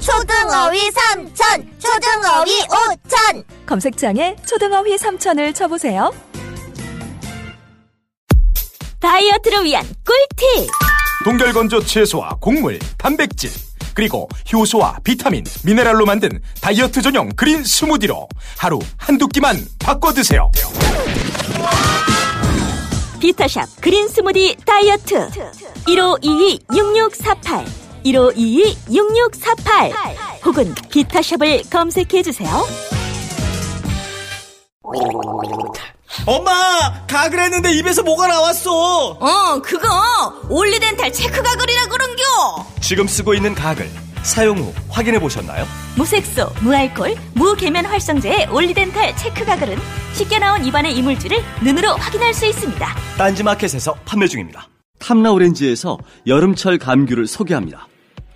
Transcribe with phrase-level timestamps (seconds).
[0.00, 3.44] 초등어휘 삼천, 초등어휘 오천.
[3.66, 6.12] 검색창에 초등어휘 3천을 쳐보세요.
[9.00, 10.68] 다이어트를 위한 꿀팁
[11.24, 13.50] 동결건조 채소와 곡물, 단백질,
[13.94, 20.50] 그리고 효소와 비타민, 미네랄로 만든 다이어트 전용 그린 스무디로 하루 한두 끼만 바꿔 드세요.
[23.20, 25.28] 비타샵 그린 스무디 다이어트
[25.86, 29.92] 1522-6648 1522-6648
[30.44, 32.48] 혹은 비타샵을 검색해주세요
[36.26, 39.86] 엄마 가글 했는데 입에서 뭐가 나왔어 어, 그거
[40.48, 42.22] 올리덴탈 체크 가글이라 그런겨.
[42.80, 43.88] 지금 쓰고 있는 가글
[44.22, 45.64] 사용 후 확인해 보셨나요?
[45.96, 49.78] 무색소, 무알콜, 무계면 활성제의 올리덴탈 체크 가글은
[50.14, 57.26] 쉽게 나온 입안의 이물질을 눈으로 확인할 수 있습니다 딴지마켓에서 판매 중입니다 탐라 오렌지에서 여름철 감귤을
[57.26, 57.86] 소개합니다.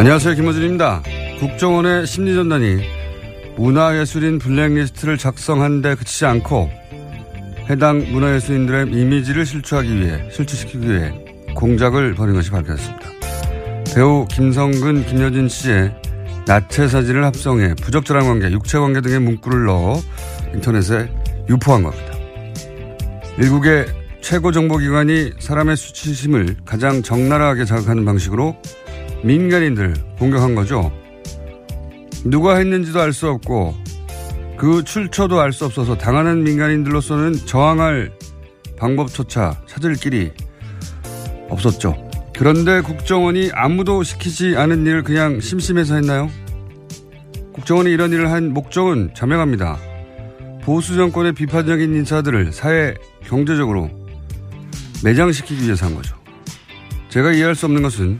[0.00, 0.34] 안녕하세요.
[0.34, 1.02] 김호준입니다.
[1.40, 2.78] 국정원의 심리전단이
[3.58, 6.70] 문화예술인 블랙리스트를 작성한 데 그치지 않고
[7.68, 11.12] 해당 문화예술인들의 이미지를 실추하기 위해, 실추시키기 위해
[11.54, 13.10] 공작을 벌인 것이 밝혀졌습니다.
[13.94, 15.94] 배우 김성근, 김여진 씨의
[16.46, 20.00] 나체 사진을 합성해 부적절한 관계, 육체 관계 등의 문구를 넣어
[20.54, 21.10] 인터넷에
[21.50, 22.14] 유포한 겁니다.
[23.36, 23.84] 일국의
[24.22, 28.56] 최고 정보기관이 사람의 수치심을 가장 적나라하게 자극하는 방식으로
[29.22, 30.92] 민간인들 공격한 거죠.
[32.24, 33.74] 누가 했는지도 알 수 없고
[34.56, 38.12] 그 출처도 알 수 없어서 당하는 민간인들로서는 저항할
[38.76, 40.32] 방법조차 찾을 길이
[41.48, 41.96] 없었죠.
[42.36, 46.30] 그런데 국정원이 아무도 시키지 않은 일을 그냥 심심해서 했나요?
[47.52, 49.78] 국정원이 이런 일을 한 목적은 자명합니다.
[50.62, 52.94] 보수 정권의 비판적인 인사들을 사회
[53.24, 53.90] 경제적으로
[55.04, 56.16] 매장시키기 위해서 한 거죠.
[57.08, 58.18] 제가 이해할 수 없는 것은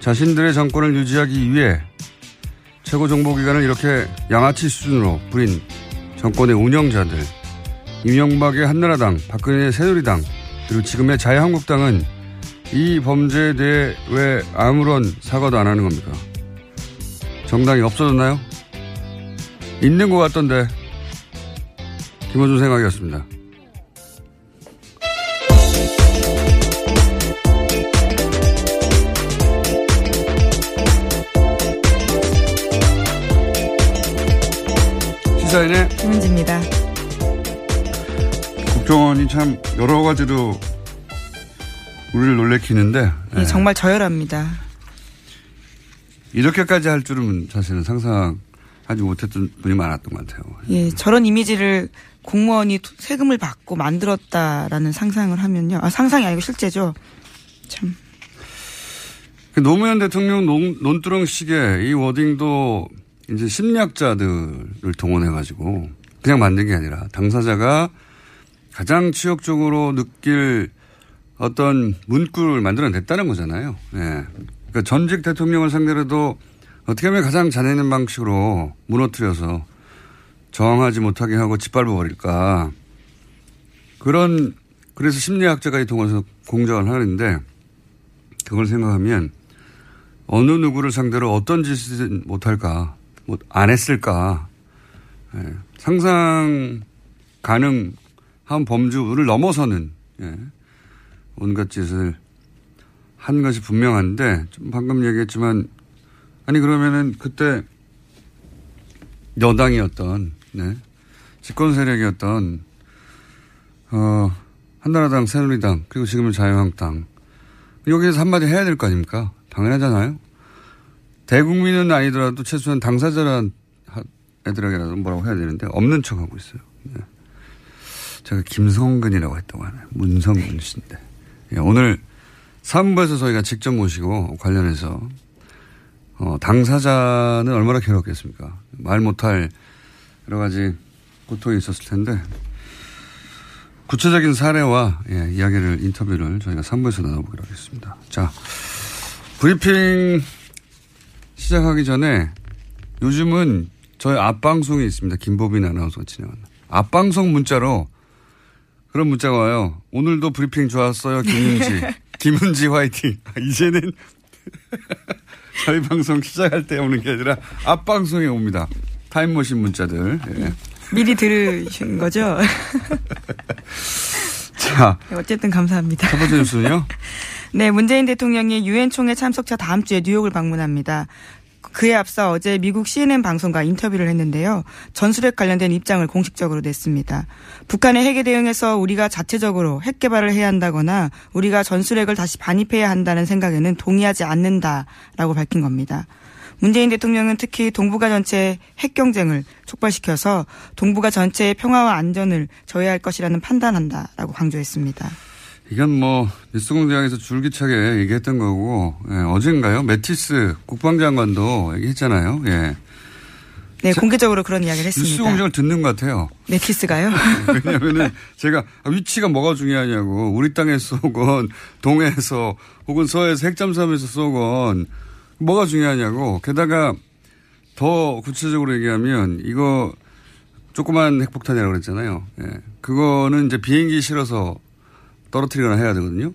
[0.00, 1.80] 자신들의 정권을 유지하기 위해
[2.84, 5.60] 최고정보기관을 이렇게 양아치 수준으로 부린
[6.16, 7.18] 정권의 운영자들,
[8.04, 10.22] 이명박의 한나라당, 박근혜의 새누리당,
[10.68, 12.02] 그리고 지금의 자유한국당은
[12.72, 16.12] 이 범죄에 대해 왜 아무런 사과도 안 하는 겁니까?
[17.46, 18.38] 정당이 없어졌나요?
[19.82, 20.66] 있는 것 같던데.
[22.32, 23.37] 김호준 생각이었습니다.
[35.58, 36.60] 시사인의 김은지입니다.
[38.74, 40.58] 국정원이 참 여러 가지로
[42.14, 44.48] 우리를 놀래키는데 예, 정말 저열합니다.
[46.32, 50.44] 이렇게까지 할 줄은 사실은 상상하지 못했던 분이 많았던 것 같아요.
[50.70, 51.88] 예, 저런 이미지를
[52.22, 55.80] 공무원이 투- 세금을 받고 만들었다라는 상상을 하면요.
[55.82, 56.94] 아, 상상이 아니고 실제죠.
[57.66, 57.96] 참.
[59.54, 62.88] 그 노무현 대통령 논, 논두렁식의 이 wording도
[63.30, 65.90] 이제 심리학자들을 동원해가지고
[66.22, 67.90] 그냥 만든 게 아니라 당사자가
[68.72, 70.70] 가장 치욕적으로 느낄
[71.36, 73.76] 어떤 문구를 만들어냈다는 거잖아요.
[73.94, 73.98] 예.
[73.98, 76.38] 그러니까 전직 대통령을 상대로도
[76.86, 79.64] 어떻게 하면 가장 잔인한 방식으로 무너뜨려서
[80.50, 82.72] 저항하지 못하게 하고 짓밟아 버릴까.
[83.98, 84.54] 그런,
[84.94, 87.38] 그래서 심리학자가 이 동원해서 공작을 하는데
[88.46, 89.30] 그걸 생각하면
[90.26, 92.96] 어느 누구를 상대로 어떤 짓을 못할까,
[93.28, 94.48] 뭐 안 했을까,
[95.36, 96.80] 예, 상상
[97.42, 99.92] 가능한 범주를 넘어서는
[100.22, 100.34] 예,
[101.36, 102.16] 온갖 짓을
[103.18, 105.68] 한 것이 분명한데 좀 방금 얘기했지만
[106.46, 107.62] 아니 그러면은 그때
[109.40, 110.76] 여당이었던 네.
[111.42, 112.64] 집권 세력이었던
[113.90, 114.32] 어
[114.80, 117.04] 한나라당, 새누리당 그리고 지금은 자유한국당
[117.86, 119.32] 여기에서 한마디 해야 될 거 아닙니까?
[119.50, 120.18] 당연하잖아요.
[121.28, 123.52] 대국민은 아니더라도 최소한 당사자란
[124.46, 126.62] 애들에게라도 뭐라고 해야 되는데 없는 척하고 있어요.
[126.84, 126.94] 네.
[128.24, 129.86] 제가 김성근이라고 했다고 하나요?
[129.90, 130.98] 문성근 씨인데
[131.52, 132.00] 예, 오늘
[132.62, 135.00] 사무부에서 저희가 직접 모시고 관련해서
[136.18, 138.58] 어, 당사자는 얼마나 괴롭겠습니까?
[138.72, 139.50] 말 못할
[140.28, 140.74] 여러 가지
[141.26, 142.20] 고통이 있었을 텐데
[143.86, 147.96] 구체적인 사례와 예, 이야기를 인터뷰를 저희가 3부에서 나눠보기로 하겠습니다.
[148.08, 148.30] 자,
[149.40, 150.22] 브리핑
[151.38, 152.28] 시작하기 전에
[153.00, 155.16] 요즘은 저희 앞방송이 있습니다.
[155.16, 156.42] 김보빈 아나운서가 진행하는.
[156.68, 157.88] 앞방송 문자로
[158.92, 159.80] 그런 문자가 와요.
[159.92, 161.22] 오늘도 브리핑 좋았어요.
[161.22, 161.80] 김은지.
[162.18, 163.16] 김은지 화이팅.
[163.40, 163.92] 이제는
[165.64, 168.66] 저희 방송 시작할 때 오는 게 아니라 앞방송에 옵니다.
[169.08, 170.18] 타임머신 문자들.
[170.38, 170.52] 예.
[170.92, 172.38] 미리 들으신 거죠?
[174.56, 174.98] 자.
[175.12, 176.08] 어쨌든 감사합니다.
[176.08, 176.86] 첫 번째 뉴스는요?
[177.52, 181.06] 네, 문재인 대통령이 유엔 총회 참석차 다음 주에 뉴욕을 방문합니다.
[181.60, 184.64] 그에 앞서 어제 미국 CNN 방송과 인터뷰를 했는데요.
[184.92, 187.26] 전술핵 관련된 입장을 공식적으로 냈습니다.
[187.68, 193.76] 북한의 핵에 대응해서 우리가 자체적으로 핵 개발을 해야 한다거나 우리가 전술핵을 다시 반입해야 한다는 생각에는
[193.76, 196.06] 동의하지 않는다라고 밝힌 겁니다.
[196.60, 200.46] 문재인 대통령은 특히 동북아 전체의 핵 경쟁을 촉발시켜서
[200.76, 205.08] 동북아 전체의 평화와 안전을 저해할 것이라는 판단한다라고 강조했습니다.
[205.70, 209.82] 이건 뭐 뉴스공장에서 줄기차게 얘기했던 거고 예, 어젠가요?
[209.82, 212.42] 메티스 국방장관도 얘기했잖아요.
[212.46, 212.76] 예.
[213.82, 215.10] 네, 자, 공개적으로 그런 이야기를 했습니다.
[215.10, 216.28] 뉴스공장을 듣는 것 같아요.
[216.48, 217.10] 메티스가요?
[217.64, 221.48] 왜냐하면은 제가 위치가 뭐가 중요하냐고 우리 땅에서 쏘건
[221.82, 222.56] 동해에서
[222.88, 224.86] 혹은 서해에서 핵잠수함에서 쏘건
[225.38, 226.94] 뭐가 중요하냐고 게다가
[227.76, 229.92] 더 구체적으로 얘기하면 이거
[230.72, 232.24] 조그만 핵폭탄이라고 그랬잖아요.
[232.40, 232.44] 예.
[232.80, 234.56] 그거는 이제 비행기 실어서
[235.30, 236.32] 떨어뜨리거나 해야 되거든요.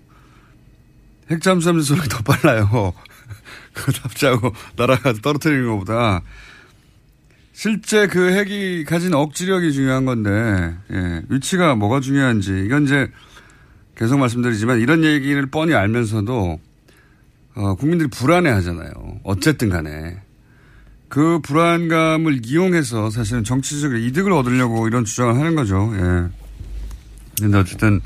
[1.30, 2.92] 핵잠수함 소리 더 빨라요.
[3.72, 6.22] 그거 납치하고 날아가서 떨어뜨리는 것보다
[7.52, 13.10] 실제 그 핵이 가진 억지력이 중요한 건데 예, 위치가 뭐가 중요한지 이건 이제
[13.96, 16.60] 계속 말씀드리지만 이런 얘기를 뻔히 알면서도
[17.56, 18.90] 어, 국민들이 불안해 하잖아요.
[19.22, 20.20] 어쨌든 간에.
[21.08, 25.92] 그 불안감을 이용해서 사실은 정치적으로 이득을 얻으려고 이런 주장을 하는 거죠.
[25.94, 26.28] 예.
[27.40, 28.00] 근데 어쨌든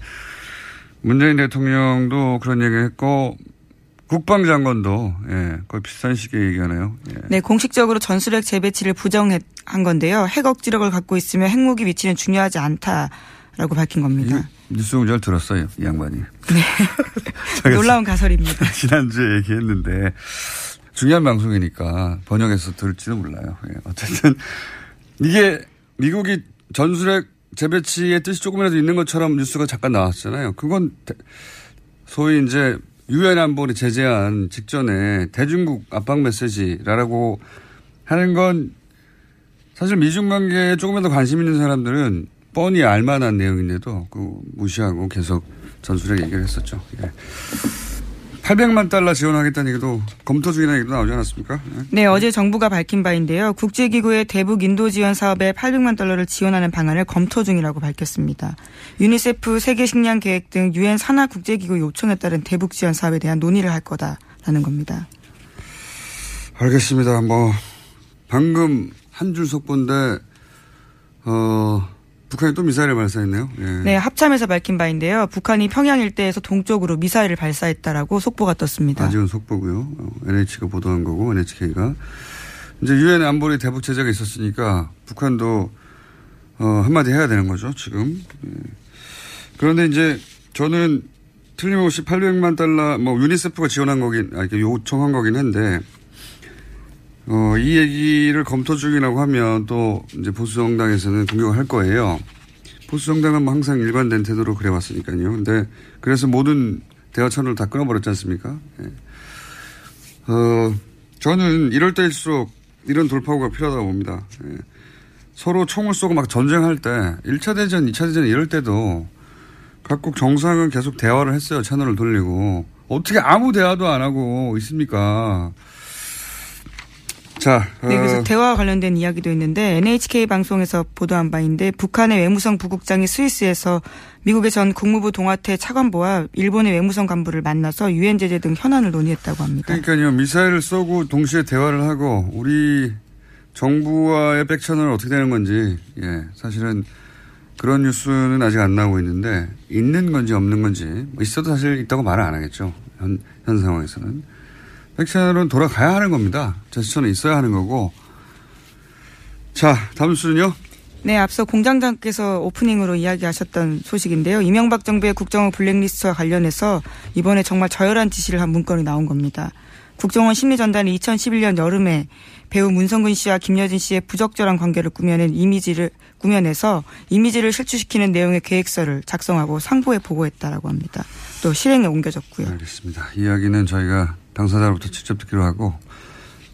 [1.02, 3.36] 문재인 대통령도 그런 얘기 했고
[4.08, 6.96] 국방장관도 예, 거의 비슷한 시기에 얘기하네요.
[7.10, 7.14] 예.
[7.28, 9.40] 네, 공식적으로 전술핵 재배치를 부정한
[9.84, 10.26] 건데요.
[10.26, 14.48] 핵 억지력을 갖고 있으면 핵무기 위치는 중요하지 않다라고 밝힌 겁니다.
[14.70, 16.16] 뉴스 공장을 들었어요, 이 양반이.
[16.16, 17.70] 네.
[17.74, 18.64] 놀라운 가설입니다.
[18.72, 20.14] 지난주에 얘기했는데
[20.94, 23.56] 중요한 방송이니까 번역해서 들을지도 몰라요.
[23.68, 24.34] 예, 어쨌든
[25.20, 25.60] 이게
[25.98, 26.42] 미국이
[26.72, 27.26] 전술핵
[27.58, 30.52] 재배치의 뜻이 조금이라도 있는 것처럼 뉴스가 잠깐 나왔잖아요.
[30.52, 30.92] 그건
[32.06, 32.78] 소위 이제
[33.10, 37.40] 유엔 안보리 제재한 직전에 대중국 압박 메시지라고
[38.04, 38.74] 하는 건
[39.74, 45.44] 사실 미중 관계에 조금이라도 관심 있는 사람들은 뻔히 알만한 내용인데도 그 무시하고 계속
[45.82, 46.80] 전술핵 얘기를 했었죠.
[47.02, 47.10] 예.
[48.48, 51.60] 800만 달러 지원하겠다는 얘기도 검토 중이라는 얘기도 나오지 않았습니까?
[51.66, 51.82] 네.
[51.90, 53.52] 네, 어제 정부가 밝힌 바인데요.
[53.52, 58.56] 국제기구의 대북 인도 지원 사업에 800만 달러를 지원하는 방안을 검토 중이라고 밝혔습니다.
[59.00, 63.82] 유니세프 세계식량 계획 등 유엔 산하 국제기구 요청에 따른 대북 지원 사업에 대한 논의를 할
[63.82, 65.06] 거다라는 겁니다.
[66.54, 67.20] 알겠습니다.
[67.20, 67.52] 뭐
[68.28, 70.20] 방금 한줄 속보인데
[71.26, 71.86] 어
[72.28, 73.50] 북한이 또 미사일을 발사했네요.
[73.58, 73.64] 예.
[73.84, 75.26] 네, 합참에서 밝힌 바인데요.
[75.28, 79.04] 북한이 평양 일대에서 동쪽으로 미사일을 발사했다라고 속보가 떴습니다.
[79.04, 79.88] 아직은 속보고요.
[80.26, 81.94] NH가 보도한 거고 NHK가
[82.82, 85.70] 이제 유엔 안보리 대북 제재가 있었으니까 북한도
[86.58, 87.72] 어, 한마디 해야 되는 거죠.
[87.74, 88.22] 지금.
[88.46, 88.50] 예.
[89.56, 90.20] 그런데 이제
[90.52, 91.02] 저는
[91.56, 95.80] 틀림없이 800만 달러 뭐 유니세프가 지원한 거긴 아 요청한 거긴 한데
[97.30, 102.18] 어, 이 얘기를 검토 중이라고 하면 또 이제 보수 정당에서는 공격을 할 거예요.
[102.88, 105.32] 보수 정당은 뭐 항상 일관된 태도로 그래왔으니까요.
[105.32, 105.68] 근데
[106.00, 106.80] 그래서 모든
[107.12, 108.58] 대화 채널을 다 끊어버렸지 않습니까?
[108.80, 110.32] 예.
[110.32, 110.74] 어,
[111.18, 112.50] 저는 이럴 때일수록
[112.86, 114.24] 이런 돌파구가 필요하다고 봅니다.
[114.44, 114.56] 예.
[115.34, 116.90] 서로 총을 쏘고 막 전쟁할 때
[117.26, 119.06] 1차 대전, 2차 대전 이럴 때도
[119.82, 121.60] 각국 정상은 계속 대화를 했어요.
[121.62, 122.64] 채널을 돌리고.
[122.88, 125.52] 어떻게 아무 대화도 안 하고 있습니까?
[127.38, 133.06] 자, 네, 그래서 어, 대화와 관련된 이야기도 있는데 NHK 방송에서 보도한 바인데 북한의 외무성 부국장이
[133.06, 133.80] 스위스에서
[134.24, 139.78] 미국의 전 국무부 동아태 차관보와 일본의 외무성 간부를 만나서 유엔 제재 등 현안을 논의했다고 합니다.
[139.80, 142.92] 그러니까요 미사일을 쏘고 동시에 대화를 하고 우리
[143.54, 146.84] 정부와의 백천은 어떻게 되는 건지 예 사실은
[147.56, 152.22] 그런 뉴스는 아직 안 나오고 있는데 있는 건지 없는 건지 뭐 있어도 사실 있다고 말을
[152.22, 152.72] 안 하겠죠.
[152.98, 154.22] 현, 현 상황에서는
[154.98, 157.92] 백천은 돌아가야 하는 겁니다 제스처는 있어야 하는 거고
[159.54, 160.52] 자 다음 수는요
[161.04, 164.42] 네, 앞서 공장장께서 오프닝으로 이야기하셨던 소식인데요.
[164.42, 166.82] 이명박 정부의 국정원 블랙리스트와 관련해서
[167.14, 169.52] 이번에 정말 저열한 지시를 한 문건이 나온 겁니다.
[169.96, 172.08] 국정원 심리전단이 2011년 여름에
[172.50, 179.60] 배우 문성근 씨와 김여진 씨의 부적절한 관계를 꾸며낸 이미지를 꾸며내서 이미지를 실추시키는 내용의 계획서를 작성하고
[179.60, 181.04] 상부에 보고했다라고 합니다.
[181.42, 182.48] 또 실행에 옮겨졌고요.
[182.48, 183.08] 알겠습니다.
[183.16, 185.74] 이야기는 저희가 당사자로부터 직접 듣기로 하고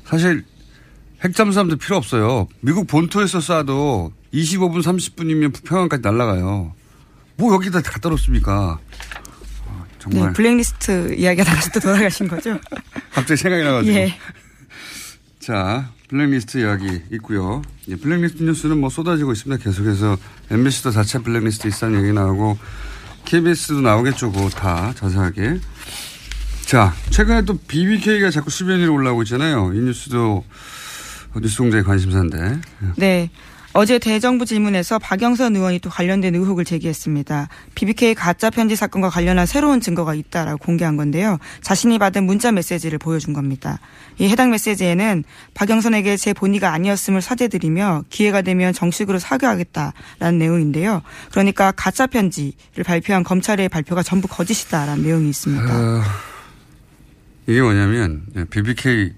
[0.06, 0.44] 사실
[1.22, 2.48] 핵잠수함도 필요 없어요.
[2.60, 6.74] 미국 본토에서 쏴도 25분 30분이면 평양까지 날아가요.
[7.36, 8.78] 뭐 여기다 갖다 놓습니까?
[9.66, 12.58] 아, 정말 네, 블랙리스트 이야기가 다시 또 돌아가신 거죠?
[13.12, 13.94] 갑자기 생각이 나가지고.
[13.94, 14.14] 예.
[15.38, 17.62] 자, 블랙리스트 이야기 있고요.
[17.88, 19.62] 예, 블랙리스트 뉴스는 뭐 쏟아지고 있습니다.
[19.62, 20.16] 계속해서
[20.50, 22.58] MBC도 자체 블랙리스트 있다는 얘기 나오고
[23.24, 24.32] KBS도 나오겠죠.
[24.32, 25.60] 그거 다 자세하게.
[26.66, 29.72] 자, 최근에 또 BBK가 자꾸 수변 위로 올라오고 있잖아요.
[29.74, 30.44] 이 뉴스도
[31.40, 32.60] 뉴스공장의 관심사인데.
[32.96, 33.30] 네.
[33.76, 37.48] 어제 대정부 질문에서 박영선 의원이 또 관련된 의혹을 제기했습니다.
[37.74, 41.38] BBK 가짜 편지 사건과 관련한 새로운 증거가 있다라고 공개한 건데요.
[41.60, 43.80] 자신이 받은 문자 메시지를 보여준 겁니다.
[44.18, 51.02] 이 해당 메시지에는 박영선에게 제 본의가 아니었음을 사죄드리며 기회가 되면 정식으로 사과하겠다라는 내용인데요.
[51.32, 55.64] 그러니까 가짜 편지를 발표한 검찰의 발표가 전부 거짓이다라는 내용이 있습니다.
[55.64, 56.02] 어,
[57.46, 59.12] 이게 뭐냐면 BBK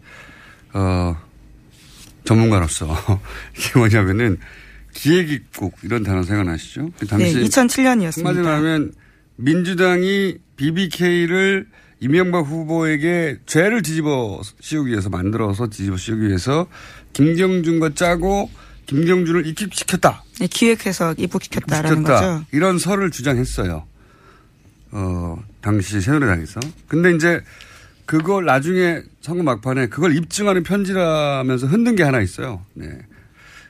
[0.74, 1.16] 어,
[2.24, 2.94] 전문가로서
[3.56, 4.38] 이게 뭐냐면은
[4.92, 6.90] 기획입국 이런 단어 생각나시죠?
[6.98, 8.24] 그 네, 2007년이었습니다.
[8.24, 8.92] 한마디로 말하면
[9.36, 11.66] 민주당이 BBK를
[12.00, 16.66] 이명박 후보에게 죄를 뒤집어 씌우기 위해서 만들어서 뒤집어 씌우기 위해서
[17.12, 18.50] 김경준과 짜고
[18.86, 20.24] 김경준을 입국시켰다.
[20.40, 22.20] 네, 기획해서 입국시켰다라는 시켰다.
[22.20, 22.44] 거죠.
[22.52, 23.86] 이런 설을 주장했어요.
[24.92, 26.60] 어, 당시 새누리당에서.
[26.86, 27.40] 근데 이제
[28.06, 32.64] 그걸 나중에 선거 막판에 그걸 입증하는 편지라면서 흔든 게 하나 있어요.
[32.74, 32.86] 네.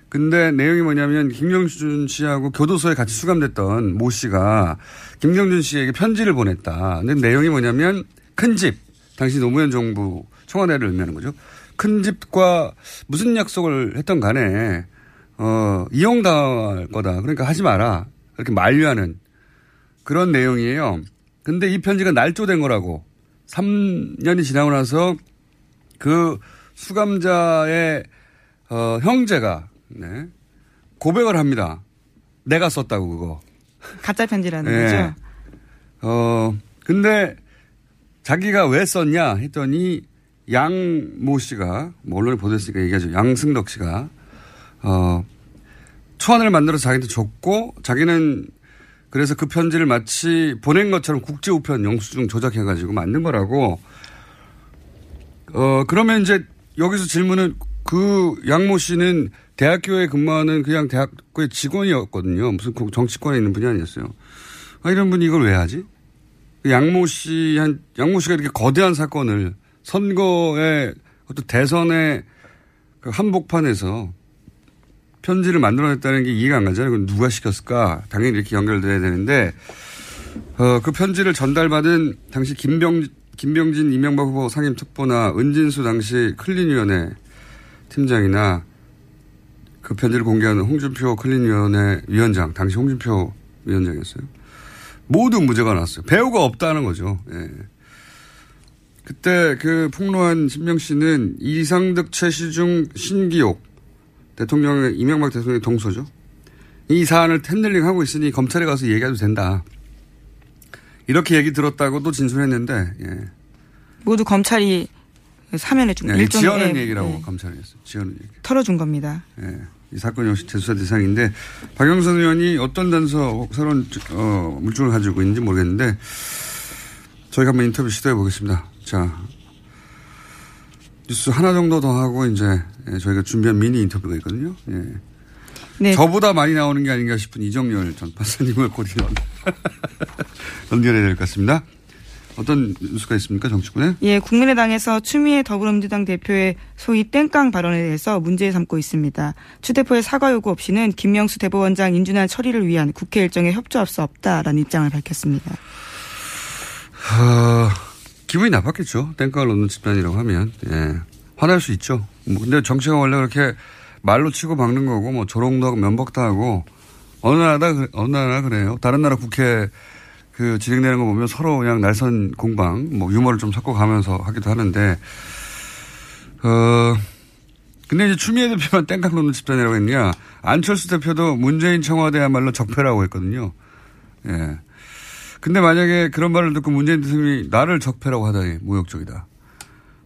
[0.08, 4.76] 근데 내용이 뭐냐면 김경준 씨하고 교도소에 같이 수감됐던 모 씨가
[5.20, 7.00] 김경준 씨에게 편지를 보냈다.
[7.04, 8.76] 근데 내용이 뭐냐면 큰 집,
[9.16, 11.32] 당시 노무현 정부 청와대를 의미하는 거죠.
[11.76, 12.72] 큰 집과
[13.06, 14.84] 무슨 약속을 했던 간에
[15.38, 17.20] 어, 이용당할 거다.
[17.20, 18.06] 그러니까 하지 마라.
[18.36, 19.18] 이렇게 만류하는
[20.04, 21.00] 그런 내용이에요.
[21.42, 23.05] 근데 이 편지가 날조된 거라고.
[23.48, 25.16] 3년이 지나고 나서
[25.98, 26.38] 그
[26.74, 28.04] 수감자의
[28.68, 30.26] 어, 형제가 네,
[30.98, 31.80] 고백을 합니다.
[32.44, 33.40] 내가 썼다고 그거.
[34.02, 34.84] 가짜 편지라는 네.
[34.84, 35.14] 거죠.
[36.02, 37.36] 어 근데
[38.22, 40.02] 자기가 왜 썼냐 했더니
[40.52, 40.72] 양
[41.18, 43.12] 모 씨가 뭐 언론에 보도했으니까 얘기하죠.
[43.12, 44.08] 양승덕 씨가
[44.82, 45.24] 어
[46.18, 48.48] 초안을 만들어서 자기한테 줬고 자기는
[49.16, 53.80] 그래서 그 편지를 마치 보낸 것처럼 국제우편 영수증 조작해가지고 만든 거라고.
[55.54, 56.44] 어, 그러면 이제
[56.76, 62.52] 여기서 질문은 그 양모 씨는 대학교에 근무하는 그냥 대학교의 직원이었거든요.
[62.52, 64.04] 무슨 그 정치권에 있는 분이 아니었어요.
[64.82, 65.86] 아, 이런 분이 이걸 왜 하지?
[66.62, 70.92] 그 양모 씨, 한, 양모 씨가 이렇게 거대한 사건을 선거에
[71.30, 72.22] 어떤 대선의
[73.00, 74.12] 그 한복판에서
[75.26, 76.92] 편지를 만들어냈다는 게 이해가 안 가잖아요.
[76.92, 78.04] 그럼 누가 시켰을까?
[78.08, 79.52] 당연히 이렇게 연결돼야 되는데,
[80.56, 87.10] 어, 그 편지를 전달받은 당시 김병, 김병진 이명박 후보 상임특보나 은진수 당시 클린위원회
[87.88, 88.62] 팀장이나
[89.82, 93.32] 그 편지를 공개하는 홍준표 클린위원회 위원장, 당시 홍준표
[93.64, 94.24] 위원장이었어요.
[95.08, 96.04] 모두 무죄가 났어요.
[96.04, 97.18] 배우가 없다는 거죠.
[97.32, 97.50] 예.
[99.04, 103.66] 그때 그 폭로한 신명 씨는 이상득, 최시중, 신기옥
[104.36, 106.06] 대통령의 이명박 대통령의 동서죠.
[106.88, 109.64] 이 사안을 텐들링 하고 있으니 검찰에 가서 얘기해도 된다.
[111.08, 113.20] 이렇게 얘기 들었다고도 진술했는데 예.
[114.04, 114.88] 모두 검찰이
[115.56, 117.78] 사면해 준 네, 일종의 지어낸 얘기라고 네, 검찰이 했어요.
[117.84, 118.28] 지어낸 얘기.
[118.42, 119.24] 털어준 겁니다.
[119.42, 119.58] 예.
[119.92, 121.32] 이 사건 역시 재수사 대상인데
[121.76, 125.96] 박영선 의원이 어떤 단서 새로운 어, 물증을 가지고 있는지 모르겠는데
[127.30, 128.64] 저희가 한번 인터뷰 시도해 보겠습니다.
[128.84, 129.16] 자
[131.08, 132.44] 뉴스 하나 정도 더 하고 이제
[132.92, 134.54] 예, 저희가 준비한 미니 인터뷰가 있거든요.
[134.70, 134.82] 예.
[135.78, 135.92] 네.
[135.94, 139.14] 저보다 많이 나오는 게 아닌가 싶은 이정열 전 판사님을 곧 연-
[140.72, 141.62] 연결해야 될 것 같습니다.
[142.36, 143.94] 어떤 뉴스가 있습니까, 정치권에?
[144.02, 149.34] 예, 국민의당에서 추미애 더불어민주당 대표의 소위 땡깡 발언에 대해서 문제 삼고 있습니다.
[149.62, 154.60] 추 대표의 사과 요구 없이는 김명수 대법원장 인준안 처리를 위한 국회 일정에 협조할 수 없다라는
[154.62, 155.50] 입장을 밝혔습니다.
[157.18, 157.68] 어,
[158.26, 159.14] 기분이 나빴겠죠.
[159.16, 160.52] 땡깡을 놓는 집단이라고 하면.
[160.70, 160.96] 예.
[161.36, 162.06] 화날 수 있죠.
[162.24, 163.54] 뭐 근데 정치가 원래 그렇게
[164.02, 166.64] 말로 치고 박는 거고, 뭐 조롱도 하고 면박도 하고,
[167.20, 168.76] 어느 나라다, 어느 나라 그래요.
[168.80, 169.68] 다른 나라 국회
[170.32, 174.98] 그 진행되는 거 보면 서로 그냥 날선 공방, 뭐 유머를 좀 섞어가면서 하기도 하는데,
[176.42, 176.96] 어,
[177.88, 180.12] 근데 이제 추미애 대표만 땡깡 놓는 집단이라고 했냐.
[180.42, 183.52] 안철수 대표도 문재인 청와대야말로 적폐라고 했거든요.
[184.28, 184.58] 예.
[185.40, 189.26] 근데 만약에 그런 말을 듣고 문재인 대통령이 나를 적폐라고 하다니 모욕적이다.